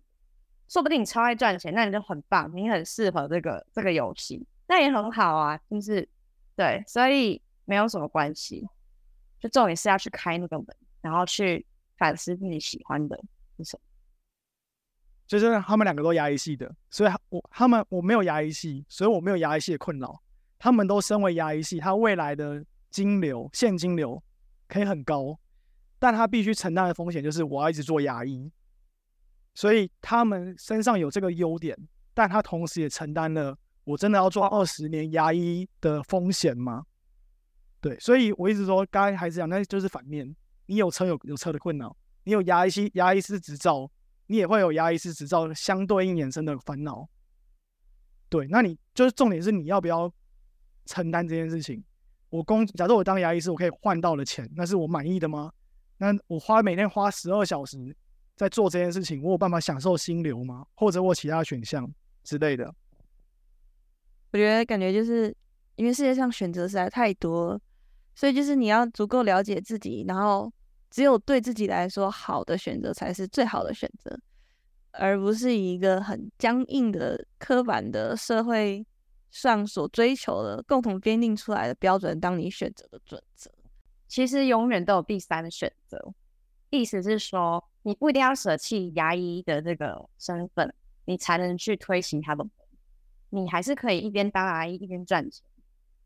[0.68, 6.06] 说不定你超爱赚钱，那你就很棒，你很适合这个这个游戏，那也很好啊，就是
[6.54, 8.68] 对，所以没有什么关系，
[9.40, 10.66] 就重点是要去开那个门，
[11.00, 11.64] 然后去
[11.96, 13.18] 反思自己喜欢的
[13.56, 13.87] 是什么。
[15.28, 20.20] 就是他们两个都牙医系的，所以我他们我没有牙医系，所以我没有牙医系的困扰。
[20.58, 24.20] 他们都身为牙医系，他未来的金流现金流
[24.66, 25.38] 可以很高，
[25.98, 28.50] 但他必须承担的风险就是我要一直做牙医。
[29.54, 31.76] 所以他们身上有这个优点，
[32.14, 33.54] 但他同时也承担了
[33.84, 36.86] 我真的要做二十年牙医的风险吗？
[37.82, 40.34] 对，所以我一直说，刚才还是讲，那就是反面。
[40.64, 43.90] 你有车有有车的困扰，你有牙医系牙医师执照。
[44.30, 47.08] 你也会有牙医师执照相对应衍生的烦恼，
[48.28, 50.12] 对，那你就是重点是你要不要
[50.84, 51.82] 承担这件事情？
[52.28, 55.50] 我工，假设我当牙医师，我可以换到的钱，那是我满意的吗？
[55.96, 57.96] 那我花每天花十二小时
[58.36, 60.66] 在做这件事情，我有办法享受心流吗？
[60.74, 61.90] 或者我其他选项
[62.22, 62.74] 之类的？
[64.32, 65.34] 我觉得感觉就是
[65.76, 67.58] 因为世界上选择实在太多，
[68.14, 70.52] 所以就是你要足够了解自己，然后。
[70.90, 74.18] 只有对自己来说好的选择才是最好的选择，
[74.92, 78.84] 而不是一个很僵硬的、刻板的社会
[79.30, 83.50] 上所追求的共同编定出来的标准当你选择的准则。
[84.06, 86.12] 其实永远都有第三选择，
[86.70, 90.74] 意思是说你不一定要舍弃牙医的这个身份，
[91.04, 92.46] 你才能去推行他的。
[93.28, 95.44] 你还是可以一边当牙医一边赚钱，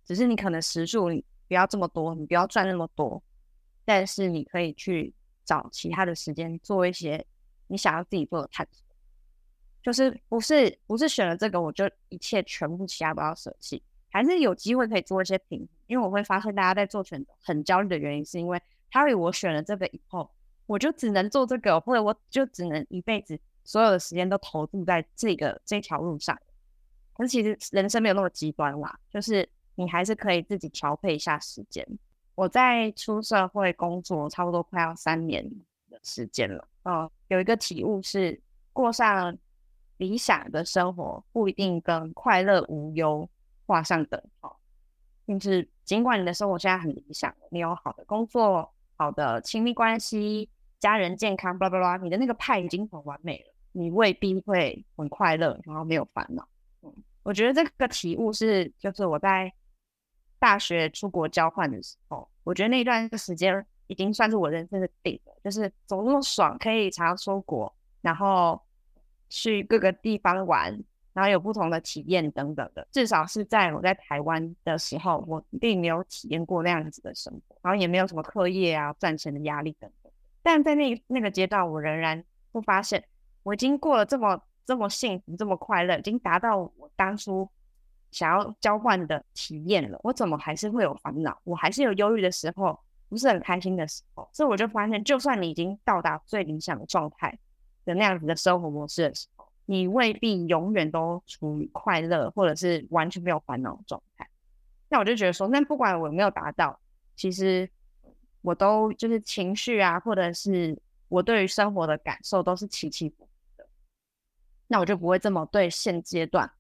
[0.05, 3.23] 只是你可能时数你不要这么多，你不要赚那么多。
[3.85, 5.13] 但是你可以去
[5.45, 7.25] 找其他的时间做一些
[7.67, 8.85] 你想要自己做的探索，
[9.83, 15.69] 就是不是不是选了这个我就一切全部其他都要舍弃，还是有机会可以做一些平衡。
[15.89, 18.61] 因为我会发现大家在做选择很焦虑的原因，是因为
[18.93, 20.31] Harry 我选了这个以后，
[20.67, 26.39] 我就只能做这个，或者我就只能一辈子所有的时间都投注在这个这条路上。
[27.15, 31.87] 可是其实人生没有那么极端啦，就是你还是可以自己调配一下时间。
[32.35, 35.47] 我在出社会工作差不多快要三年
[35.91, 38.41] 的时间了，嗯，有一个体悟是，
[38.73, 39.37] 过上
[39.99, 43.29] 理想的生活不一定跟快乐无忧
[43.67, 44.59] 画上等号。
[45.27, 50.49] 就是尽管你的生活现在很理想，你有好的工作、好的亲密关系、
[50.81, 56.49] 家人健康，巴拉巴拉，你的那个派已经很完美了，你未必会很快乐，然后没有烦恼。
[56.81, 59.53] 嗯，我觉得这个体悟是，就是我在。
[60.43, 68.61] 大学出国交换的时候，我觉得那一段时间已经算是我人生的顶了，就是怎么那么爽，可以常常出国，然后
[69.29, 70.77] 去各个地方玩，
[71.13, 72.85] 然后有不同的体验等等的。
[72.91, 80.11] 至少是在我在台湾的时候，我并没有体验过那样子的生活，然后也没有什么课业啊、赚钱的压力等等。
[80.43, 83.05] 但在那那个阶段，我仍然会发现，
[83.45, 87.49] 我已经过了这么这么幸福、这么快乐，已经达到我当初。
[88.13, 91.37] 想要交换的体验了，我怎么还是会有烦恼？
[91.43, 94.29] 我还是有忧郁的时候，不是很开心的时候。
[94.33, 97.37] 所以我就发现，就算你已经到达最理想的状态
[97.85, 104.29] 的那样子的生活模式的时候，你未必永远都处于快乐或者是完全没有烦恼的状态。
[104.89, 106.79] 那我就觉得说，那不管我有没有达到，
[107.17, 107.69] 其实
[108.43, 113.67] 我都就是情绪啊，或者是我对于生活的感受都是起起伏伏的。
[114.67, 116.51] 那我就不会这么对现阶段，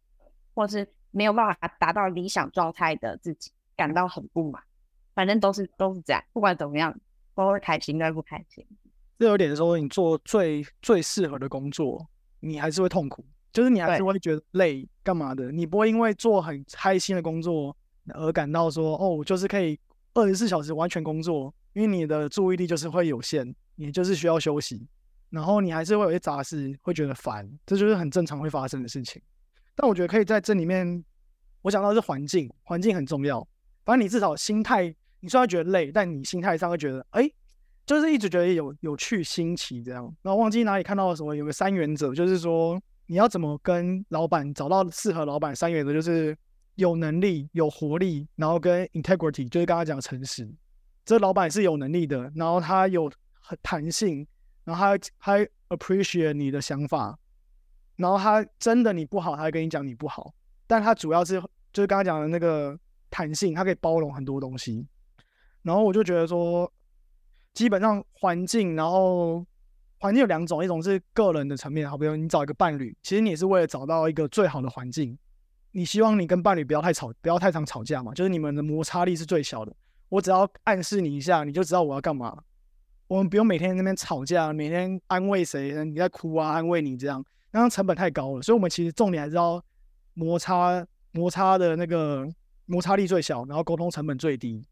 [0.54, 4.60] 或是没有办法达到理想状态的自己感到很不满。
[5.14, 6.98] 反正都是都是这样，不管怎么样
[7.34, 8.66] 都会开心，都会不开心。
[9.18, 12.04] 这有点说，你做最最适合的工作，
[12.40, 15.52] 你还是会痛苦，就是你还是会觉得累，干嘛的？
[15.52, 17.76] 你不会因为做很开心的工作
[18.14, 19.78] 而感到说，哦，我就是可以
[20.14, 24.88] 二十四小时完全工作，因为你的注意力就是会有限，你就是需要休息，
[25.30, 29.22] 然后你还是会有一些杂事，会觉得烦，这就是很正常会发生的事情。
[29.74, 31.04] 但我觉得可以在这里面，
[31.62, 33.46] 我想到是环境，环境很重要。
[33.84, 37.30] 反正你至少心态，你虽然觉得累，但你心态上会觉得，哎，
[37.84, 40.04] 就是一直觉得有有趣、新奇这样。
[40.22, 46.36] 然后忘记哪里看到什么，有个三原则，就是说你要怎么跟老板找到适合老板三原则，就是
[46.76, 50.48] 有能力、有活力，然后跟 integrity，就是刚刚讲的诚实。
[51.04, 53.10] 这老板是有能力的，然后他有
[53.40, 54.24] 很弹性，
[54.64, 55.46] 然后他他
[55.76, 57.18] appreciate 你的想法，
[58.02, 60.34] 然后他真的你不好，他会跟你讲你不好，
[60.66, 61.40] 但他主要是
[61.72, 62.76] 就是刚刚讲的那个
[63.08, 64.84] 弹性，它可以包容很多东西。
[65.62, 66.70] 然后我就觉得说，
[67.54, 69.46] 基本上环境，然后
[70.00, 75.16] 环境有两种，一种是个人的层面，好比如你找一个伴侣，其实你也是为了找到一个最好的环境，
[75.70, 79.72] 你希望你跟伴侣不要太吵，不要太常吵架嘛，就是你们的摩擦力是最小的。
[80.08, 82.36] 我只要暗示你一下，你就知道我要干嘛。
[83.06, 88.42] 我们不用每天在那边吵架，每天安慰谁，你在哭啊，安慰你这样，那样成本太高了。
[88.42, 89.62] 所以，我们其实重点还是要
[90.14, 92.28] 摩擦摩擦的那个
[92.66, 94.66] 摩擦力最小，然后沟通成本最低。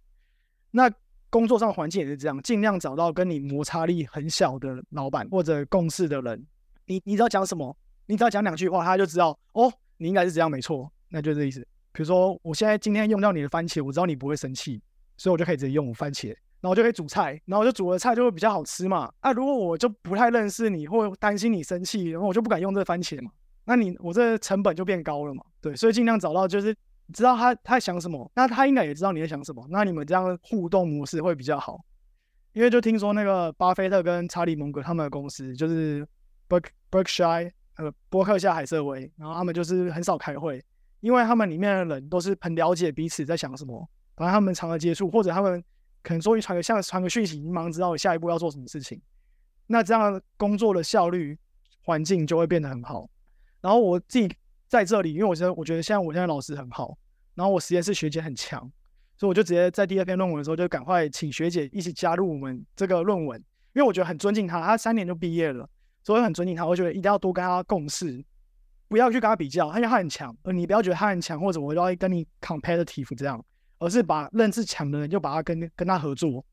[0.72, 0.90] 那
[1.28, 6.46] 工作上环境也是这样，尽量找到跟你摩擦力很小的老板或者共事的人。
[6.86, 7.76] 你你只要讲什么，
[8.06, 11.60] 你只要讲两句话，他就知道哦，你应该是这样没错，那就这意思。
[11.92, 14.80] 比如说，我现在今天用掉你的番茄，我知道你不会生气，
[15.16, 19.10] 所以我就可以直接用番茄，然后就可以煮菜，然后就煮的菜就会比较好吃嘛。
[19.20, 23.30] 啊，如果我就不太认识你，或担心你生气，然后我就不敢用这番茄嘛，
[23.64, 25.42] 那你我这成本就变高了嘛。
[25.60, 26.76] 对，所以尽量找到就是
[27.12, 31.78] 知道他他在想什么，那他应该也知道你在想什么，那你们这样互动模式会比较好。
[32.52, 36.04] 因为就听说那个巴菲特跟查理蒙格他们的公司就是
[36.48, 40.60] Berk Berkshire 呃伯克夏海瑟威，然后他们就是很少开会，
[40.98, 45.62] 因为他们里面的人都是很了解彼此在想什么，反正他们常常接触，或者他们
[46.02, 49.00] 可能终于传个像传个讯息，你马上知道我下一步要做什么事情。
[49.66, 51.38] 那这样工作的效率
[51.82, 53.08] 环境就会变得很好。
[53.60, 54.34] 然后我自己
[54.66, 56.96] 在这里，因为我觉得我觉得现在我现在老师很好，
[57.34, 58.60] 然后我实验室学姐很强，
[59.16, 63.38] 所以我就直接在第二篇论文的时候就赶快请学姐一起加入我们这个论文，
[63.74, 65.68] 因为我觉得很尊敬她，她三年就毕业了，
[66.02, 68.24] 所以很尊敬她，我觉得一定要多跟她共事，
[68.88, 73.44] 不要去跟她比较，因为她很强，而你不要觉得她很强，或者我要跟你 competitive 这样，
[73.80, 76.44] 而是把认识强的人就把他跟跟他合作，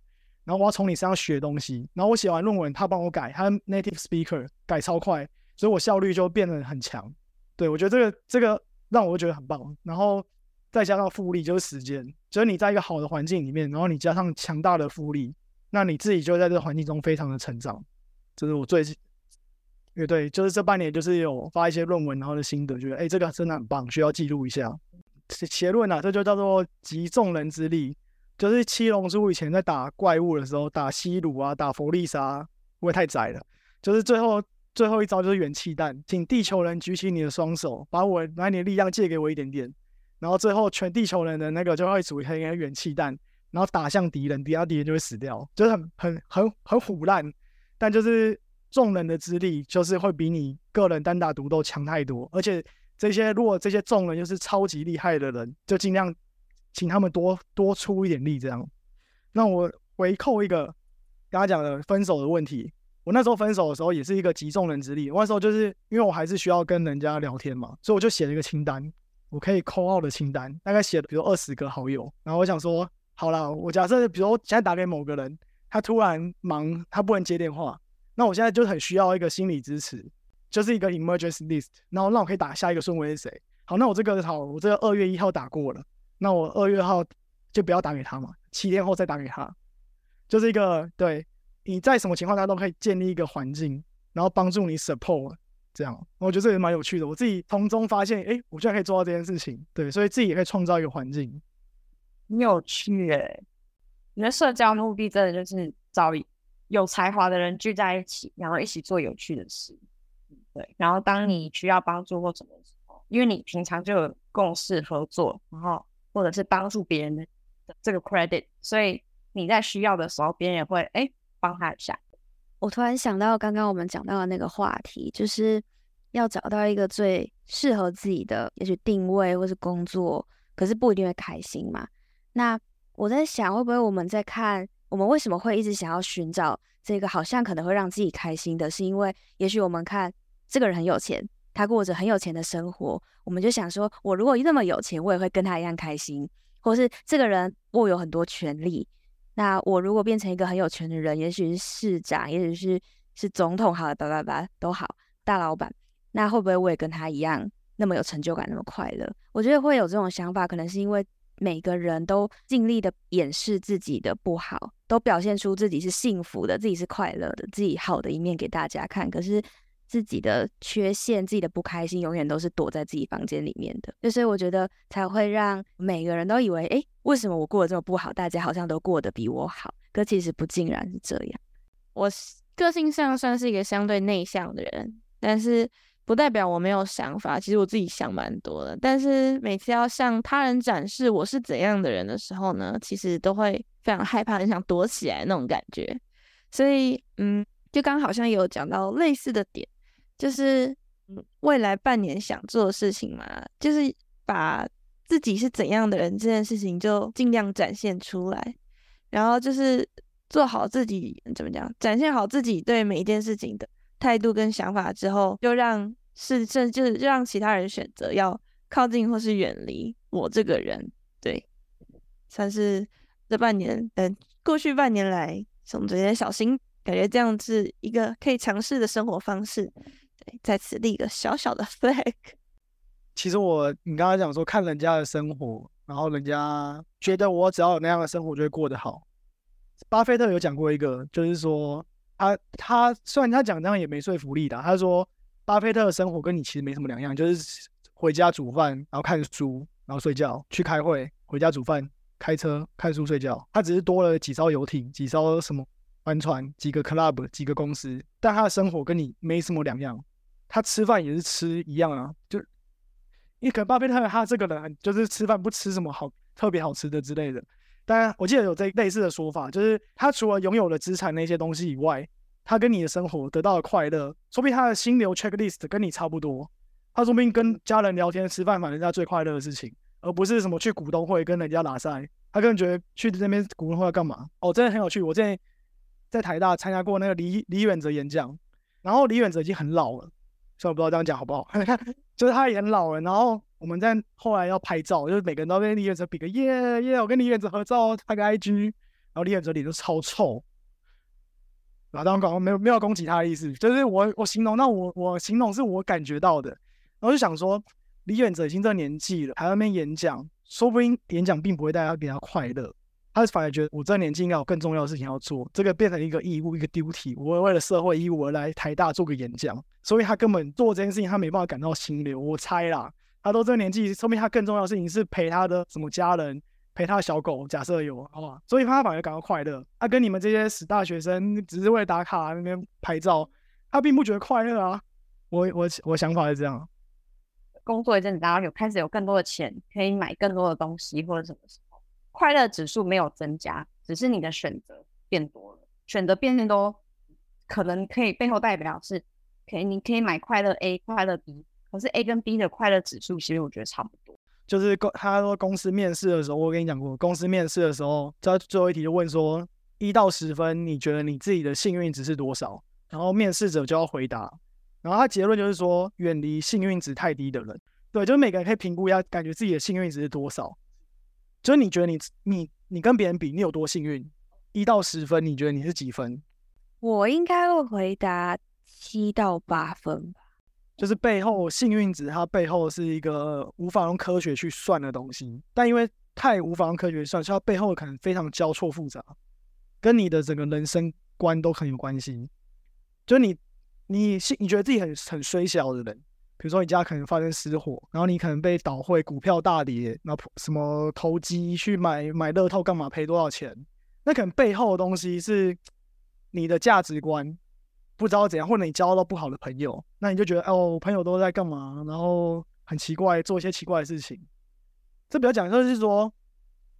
[0.45, 7.13] 然后我要从你身上学东西，然后我写完论文，他帮我改，他 native speaker 改超快，所以我效率就变得很强。
[7.57, 10.25] 对我觉得这个这个让我觉得很棒，然后
[10.71, 15.35] 再加上复利就是时间，就是你在一个好的环境里面，然后你加上强大的复利，
[15.69, 17.83] 那你自己就在这个环境中非常的成长。
[18.35, 18.95] 这是我最近
[19.95, 24.73] 也对就是这半年就是有发一些论文，然后的心得，觉得哎、这个真的很棒，需要记录一下。
[25.27, 27.95] 结论啊，这就叫做集众人之力。
[28.37, 32.47] 就是七龙珠以前在打怪物的时候，打西鲁啊，打弗利萨，
[32.79, 33.43] 不会太窄了。
[33.81, 34.41] 就是最后
[34.75, 39.73] 最后一招就是元气弹，请地球人举起你的双手，把我把你的力量借给我一点点。
[40.19, 43.17] 然后最后全地球人的那个就会组成一个元气弹，
[43.49, 47.23] 然后打向敌人，底下敌人就会死掉，就是很很很很虎烂。
[47.79, 52.63] 但就是众人的之力，就是会比你个人单打独斗强太多，而且
[52.97, 56.13] 这些如果这些众人又是超级厉害的人，就尽量
[56.73, 58.67] 请他们多多出一点力，这样。
[59.31, 60.65] 那我回扣一个
[61.29, 62.71] 刚刚讲的分手的问题，
[63.03, 68.91] 我那时候分手的时候也是一个集众人之力，我那时候就是因为我还是需要跟人家聊天嘛，所以我就写了一个清单，
[69.29, 75.37] 我可以扣号的清单，大概写了比如二十个好友，然后我想说，好啦，我假设比如我现在打给某个人，
[75.69, 77.79] 他突然忙，他不能接电话，
[78.15, 80.03] 那我现在就很需要一个心理支持，
[80.49, 83.41] 就是一个 emergency list，然后让我可以打下一个顺位是谁。
[83.65, 85.83] 好，那我这个好，我这个二月一号打过了，
[86.19, 87.03] 那我二月号
[87.51, 89.53] 就不要打给他嘛，七天后再打给他，
[90.27, 91.25] 就是一个对
[91.65, 93.83] 你在什么情况下都可以建立一个环境，
[94.13, 95.35] 然后帮助你 support
[95.73, 97.07] 这样，我觉得这也蛮有趣的。
[97.07, 101.41] 我自己从中发现，哎，我居然可以做到这件事情，对，所以自己也可以创造一个环境，
[102.29, 103.39] 很有趣哎。
[104.13, 106.11] 你的社交目的真的就是找
[106.69, 109.77] 有才华的人聚在一起，然后一起做有趣的事，
[110.57, 110.75] 对。
[110.77, 117.25] 然后当你需要帮助或什么时候，因为你平常就有共事合作，然后或者是帮助别人的
[117.81, 119.01] 这个 credit，所以
[119.33, 121.97] 你在需要的时候，别人也会哎帮他一下。
[122.59, 125.61] 我突然想到刚刚我们讲到的那个话题，就是
[126.11, 131.87] 要找到一个最适合自己的，也许定位或是工作，可是不一定会开心嘛。
[132.33, 132.59] 那
[132.93, 140.11] 我在想，会不会我们在看我们为什么会一直想要寻找这个好像可能会让自己开心的，是因为也许我们看
[140.47, 146.29] 这个人很有钱，他过着很有钱的生活，我们就想说，我如果那么有钱，我也会跟他一样开心，
[146.61, 148.87] 或是这个人握有很多权利。
[149.35, 152.81] 那我如果变成一个很有权的人，也许是市长，也许是
[153.15, 154.87] 是总统，好了，叭叭叭都好，
[155.23, 155.71] 大老板，
[156.11, 159.07] 那会不会我也跟他一样那么有成就感，那么快乐？
[159.33, 161.05] 我觉得会有这种想法，可能是因为
[161.39, 169.09] 每个人都尽力的掩饰自己的不好，都表现出自己是幸福的，自己是快乐的，自己好的一面给大家看。
[169.09, 169.41] 可是。
[169.87, 173.93] 自己的缺陷、自己的不开心，永远都是躲在自己房间里面的。
[174.01, 178.11] 就所以我觉得才会让每个人都以为，哎，为什么我过得这么不好？
[178.11, 181.39] 大家好像都过得比我好，可其实不尽然是这样。
[181.93, 182.11] 我
[182.55, 185.69] 个性上算是一个相对内向的人，但是
[186.05, 187.39] 不代表我没有想法。
[187.39, 195.99] 其实我自己想蛮多的，但是每次要向他人展示我是怎样的人的时候呢，其实都会非常害怕，很想躲起来那种感觉。
[196.51, 199.67] 所以，嗯，就刚好像有讲到类似的点。
[200.17, 200.75] 就是
[201.41, 203.25] 未来半年想做的事情嘛，
[203.59, 203.93] 就是
[204.25, 204.67] 把
[205.05, 208.55] 自己是怎样的人这件事情就尽量展现出来，
[209.09, 209.87] 然后就是
[210.29, 218.37] 做好自己怎么讲，展现好自己对每一件事情的态度跟想法之后，就让是甚就是让其他人选择要
[218.67, 220.91] 靠近或是远离我这个人，
[221.21, 221.47] 对，
[222.27, 222.85] 算是
[223.29, 229.71] 这半年嗯过去半年来从这些小心，感觉这样是一个可以尝试的生活方式。
[230.43, 232.13] 在此立一个小小的 flag。
[233.15, 239.01] 其实我，你刚才讲说看人家的生活，然后人家觉得我只要有那样的生活就会过得好。
[239.89, 241.85] 巴菲特有讲过一个，就是说
[242.17, 245.07] 他他虽然他讲这样也没说服力的，他说
[245.45, 253.47] 巴菲特的生活跟你其实没什么两样，就是回家煮饭，然后看书，然后睡觉，去开会，回家煮饭，开车，看书，睡觉。
[253.51, 255.65] 他只是多了几艘游艇，几艘什么
[256.03, 260.03] 帆船，几个 club，几个公司，但他的生活跟你没什么两样。
[260.47, 262.39] 他吃饭也是吃一样啊，就
[263.39, 267.43] 因为可能巴菲特他这个人就是吃饭不吃什么好特别好吃的之类的。
[267.85, 272.07] 当然，我记得有这类似的说法，就是他除了拥有了资产那些东西以外，
[272.43, 276.49] 他跟你的生活得到了快乐，说不定他的心流 checklist 跟你差不多。
[276.93, 282.09] 他说不定跟家人聊天吃饭，反正他最快乐的事情，而不是什么去股东会跟人家拉塞。
[282.31, 284.27] 他个人觉得去那边股东会要干嘛？
[284.39, 285.01] 哦，真的很有趣。
[285.01, 285.39] 我之前
[286.09, 288.37] 在台大参加过那个李李远哲演讲，
[288.81, 290.09] 然后李远哲已经很老了。
[290.57, 291.47] 虽然我不知道这样讲好不好，
[292.15, 293.01] 就是他也很老了。
[293.01, 298.73] 然后我们在后来要拍照，就是每个人都跟李远哲比个耶耶，我跟李远哲合照拍个 IG。
[299.13, 300.43] 然后李远哲脸都超臭，
[301.89, 306.51] 然后当然讲没有没有攻击他的意思，就是我我形容，那我我形容是我感觉到的。
[306.99, 307.59] 然后就想说，
[308.03, 312.71] 李远哲已经这年纪了，还在那边演讲，说不定演讲并不会带他给他快乐。
[313.17, 317.15] 他反而觉得我这个年纪应该有更重要的事情要做，这个变成一个义务，一个 duty。
[317.17, 322.19] 我为了社会义务而来台大做个演讲，所以他根本做这件事情他没办法感到心流。
[322.19, 322.93] 我猜啦，
[323.23, 326.39] 他都这个年纪，说明他更重要的事情是陪他的什么家人，
[326.75, 327.47] 陪他的小狗。
[327.47, 328.39] 假设有，好吧？
[328.45, 329.65] 所以他反而感到快乐。
[329.79, 333.27] 他跟你们这些死大学生只是为了打卡那边拍照，
[333.71, 334.79] 他并不觉得快乐啊。
[335.29, 336.69] 我我我想法是这样，
[337.63, 341.39] 工作一阵子，然后有开始有更多的钱，可以买更多的东西或者什么。
[342.17, 345.59] 快乐指数没有增加，只是你的选择变多了。
[345.85, 346.75] 选择变多，
[347.45, 348.99] 可能可以背后代表是，
[349.47, 354.17] 可以你可以买快乐 A、快乐 B，可是 A 跟 B 的快乐指数其实我觉得差不多。
[354.47, 359.47] 就是公他说公司面试的时候，我跟你讲过，公司面试的时候，在最后一题就问说，
[359.77, 362.63] 一到十分，你觉得你自己的幸运值是多少？
[362.89, 364.33] 然后面试者就要回答，
[364.81, 367.61] 然后他结论就是说，远离幸运值太低的人。
[367.91, 370.57] 对，就是每个人可以评估一下，感觉自己的幸运值是多少。
[371.47, 374.05] 就是你觉得你你你跟别人比，你有多幸运？
[374.51, 376.21] 一到十分，你觉得你是几分？
[376.81, 380.19] 我应该会回答七到八分吧。
[380.75, 385.41] 就是背后幸运值，它背后是一个无法用科学去算的东西。
[385.53, 389.01] 但因为太无法用科学算，所以它背后可能非常交错复杂，
[389.79, 392.29] 跟你的整个人生观都很有关系。
[393.05, 393.33] 就你
[393.85, 395.97] 你是你觉得自己很很衰小的人，
[396.37, 403.55] 比如说你家可能发生失火，然后你可能被倒会，股票大跌，那什么投机去买买乐透干嘛赔多少钱，
[404.03, 405.57] 那可能背后的东西是
[406.31, 407.37] 你的价值观
[407.95, 414.21] 不知道怎样，或者你交到不好的朋友，那你就觉得哦，朋友都在干嘛，然后很奇怪，做一些奇怪的事情。
[415.09, 416.13] 这比较讲就是说，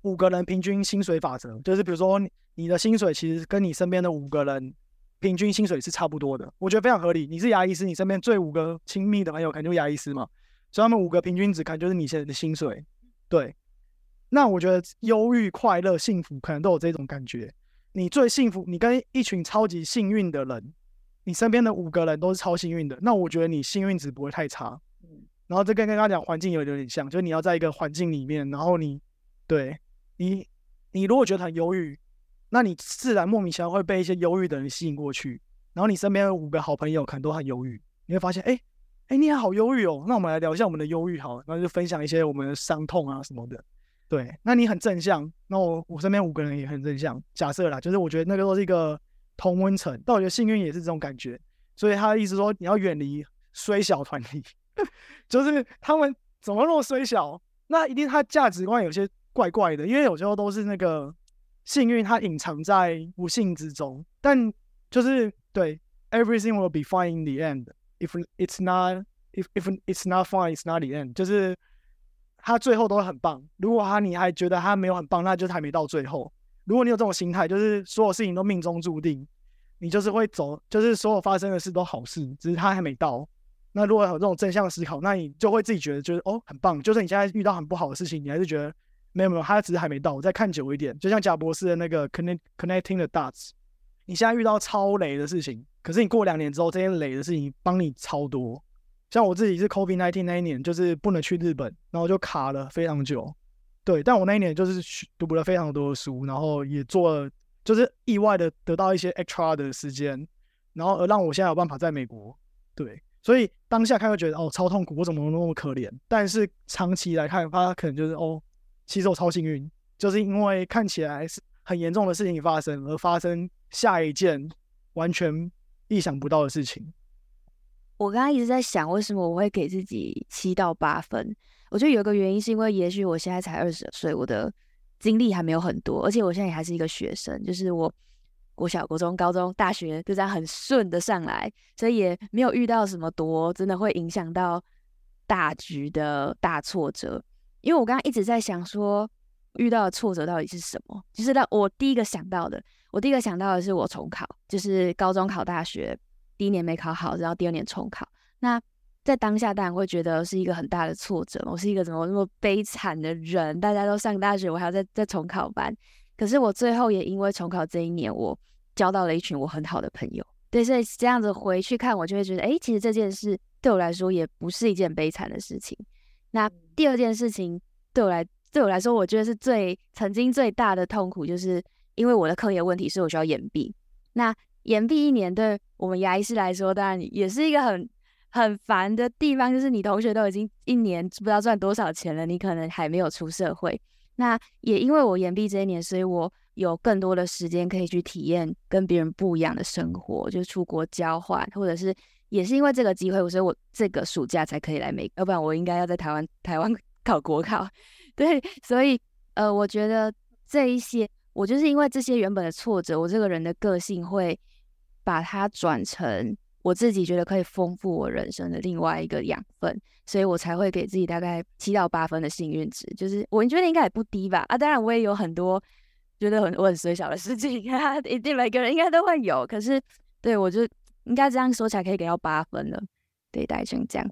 [0.03, 2.21] 五个人平均薪水法则，就是比如说
[2.53, 4.73] 你的薪水其实跟你身边的五个人
[5.19, 7.25] 平均薪水是差不多的，我觉得非常合理。
[7.27, 10.27] 你是牙医师，你身边最五个亲密的朋友可能就是牙医师嘛，
[10.71, 12.85] 所以他们五个平均值可能就是你现在的薪水。
[13.27, 13.55] 对，
[14.29, 17.53] 那我觉得忧郁、快乐、幸福可能都有这种感觉。
[17.93, 20.73] 你最幸福，你跟一群超级幸运的人，
[21.23, 24.79] 你身边的五个人都是超幸运的，那我觉得你幸运值不会太差。
[25.47, 29.01] 然后这跟刚刚讲环境有有点像，就是你要在一个环境里面，然后你
[29.47, 29.77] 对
[30.17, 30.45] 你
[30.91, 31.97] 你如果觉得很忧郁，
[32.49, 35.41] 那你自然莫名其妙会被一些忧郁的人吸引过去。
[35.73, 38.59] 然后你身边的五个好朋友可能都很忧郁，你会发现，哎
[39.09, 40.03] 哎，你也好忧郁哦。
[40.07, 43.63] 那我们来聊一下我们的忧郁，好，然后就分享一些我们的伤痛啊什么的。
[44.09, 47.21] 对，那你很正向，那我我身边五个人也很正向。
[47.33, 48.99] 假设啦，就是我觉得那个都是一个
[49.35, 51.39] 同温层，但我觉得幸运也是这种感觉。
[51.75, 53.23] 所以他的意思说，你要远离
[53.53, 54.41] 衰小团体。
[55.29, 57.39] 就是他们怎么那么衰小？
[57.67, 61.13] 那一定他价值观有些怪怪的，因为有时候都是那个
[61.67, 64.03] 幸运，它隐藏在不幸之中。
[64.21, 64.51] 但
[64.89, 65.77] 就是对
[66.11, 67.65] ，everything will be fine in the end.
[67.99, 71.13] If it's not, if if it's not fine, it's not the end.
[71.13, 71.53] 就是
[72.37, 73.43] 他最后都会很棒。
[73.57, 76.31] 如果他你还觉得他没有很棒，那就还没到最后。
[76.63, 79.27] 如果你有这种心态，就是所有事情都命中注定，
[79.79, 83.27] 你就是会走，就是所有发生的事都好事，只是他还没到。
[83.73, 86.81] 那如果有这种正向思考，那你就会自己觉得就是哦很棒。
[86.81, 88.73] 就是你现在遇到很不好的事情，你还是觉得
[89.17, 90.95] 没有没有，他只是还没到，我再看久一点。
[90.99, 93.49] 就像贾博士的那个 connect connecting the dots，
[94.05, 98.63] 你现在遇到超雷的事情，可是你过两年之后，这些雷的事情帮你超多。
[99.09, 103.33] 像我自己是 COVID nineteen 那一年，就是不能去日本，然后就卡了非常久。
[103.83, 107.27] 对，但我那一年就是去读了非常多的书，然后也做了，
[107.63, 110.27] 就是意外的得到一些 extra 的时间，
[110.73, 112.37] 然后而让我现在有办法在美国。
[112.75, 113.01] 对。
[113.23, 115.91] 所以当下看会觉得哦超痛苦，我怎么那么可怜？
[116.07, 118.41] 但是长期来看，他可能就是哦，
[118.87, 119.69] 其实我超幸运，
[119.99, 124.49] 就是因为看起来是很严重的事情发生，而发生下一件
[124.93, 125.51] 完全
[125.89, 126.91] 意想不到的事情。
[127.97, 131.35] 我刚刚一直在想，为什么我会给自己七到八分？
[131.69, 134.51] 我觉得有一个原因是因为，也许我现在才二十岁，我的
[134.99, 137.93] 经历还没有很多，而且我现在也还是一个学生，就是我。
[138.55, 144.59] 国小、国中、高中、大学就这样很顺的上来，所以也没有遇到什么多真的会影响到
[145.27, 147.23] 大局的大挫折。
[147.67, 149.05] 因为我刚刚一直在想说，
[149.55, 151.03] 遇到的挫折到底是什么？
[151.11, 155.99] 其实让我第一个想到的，我第一个想到的是我重考，就是高中考大学
[156.37, 158.07] 第一年没考好，然后第二年重考。
[158.39, 158.57] 那
[159.03, 163.59] 在当下当然会觉得是一个很大的挫折，我是一个怎么那么悲惨的人？
[163.59, 165.75] 大家都上大学，我还要再再重考班。
[166.15, 168.39] 可是我最后也因为重考这一年，我
[168.77, 170.25] 交到了一群我很好的朋友。
[170.49, 175.77] 对，所以这样子回去看，我就会觉得，哎，其实这件事对我来说也不是一件悲惨的事情。
[176.37, 177.59] 那第二件事情
[177.91, 181.59] 对我来，对我来说，我觉得是最曾经最大的痛苦，就是
[181.95, 183.73] 因为我的课业问题，所以我需要延毕。
[184.13, 184.31] 那
[184.61, 187.89] 延毕一年，对我们牙医师来说，当然也是一个很
[188.29, 193.81] 很烦的地方，就是你同学都已经一年不知道赚多少钱了，你可能还没有出社会。
[194.17, 201.91] 那也因为我延毕这一年，所以我有更多的时间可以去体验跟别人不一样的生活，就出国交换，或者是
[202.29, 206.71] 也是因为这个机会，所以我这个暑假才可以来美，要不然我应该要在台湾台湾
[207.03, 207.67] 考国考。
[208.15, 208.99] 对，所以
[209.35, 210.11] 呃，我觉得
[210.47, 214.37] 这一些，我就是因为这些原本的挫折，我这个人的个性会
[215.03, 216.35] 把它转成。
[216.63, 224.43] 我自己觉得可以丰富我人生的另外一个养分，所以我才会给自己大概七到八分的幸运值，就是我觉得应该也不低吧。
[224.49, 225.63] 啊，当然我也有很多
[226.19, 227.63] 觉得很我很衰小的事情，
[228.03, 229.47] 一定每个人应该都会有。
[229.47, 229.81] 可是
[230.19, 230.67] 对我就
[231.07, 232.81] 应该这样说起来可以给到八分了。
[233.31, 234.07] 对，大概成这样。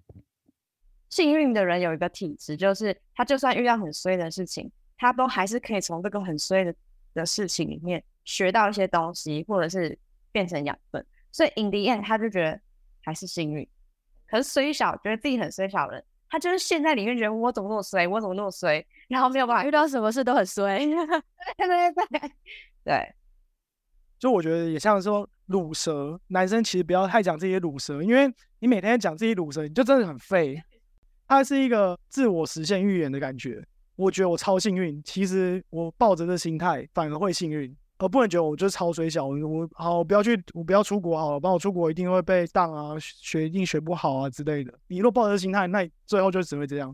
[1.09, 6.75] 幸运的人有一个体质，就是他就算遇到很衰的事情，他都还是可以从这个很衰的
[7.13, 9.97] 的事情里面学到一些东西，或者是
[10.31, 11.05] 变成养分。
[11.31, 12.59] 所以 in the end，他就觉得
[13.01, 13.67] 还是幸运。
[14.27, 20.79] 可是虽小，觉得自己很衰小的人，他就是陷在里面，觉得我怎么那么衰，我怎么那么衰，然后没有办法遇到什么事都很衰。
[21.57, 22.31] 对对对
[22.83, 23.15] 对，
[24.19, 30.61] 就我觉得也像说乳蛇，男生其实不要太讲这些乳蛇，因为你每天讲这些乳蛇，你就真的很废。
[31.27, 33.65] 它是一个自我实现预言的感觉。
[33.95, 37.75] 我觉得我超幸运，其实我抱着这心态反而会幸运。
[37.97, 44.73] 而，不能觉得我就是超水小，我好，我不要去，我不要出国好了，不然我出国一定会被当啊，学一定学不好啊之类的。
[44.87, 46.93] 你若抱着心态，那最后就只会这样。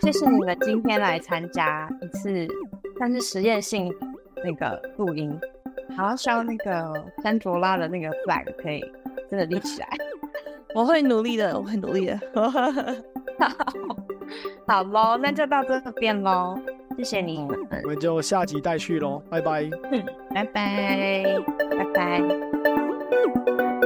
[0.00, 2.48] 谢谢你们今天来参加一次
[2.96, 3.94] 算是实验性
[4.44, 5.30] 那个录音，
[5.96, 8.80] 好，希望那个安卓拉的那个 flag 可以
[9.30, 9.88] 真的立起来。
[10.74, 12.20] 我会努力的，我会努力的。
[14.66, 16.58] 好喽，那就到这边喽，
[16.96, 19.68] 谢谢你们，我们就下集再续喽，拜拜。
[20.34, 21.24] 拜拜，
[21.70, 23.77] 拜拜。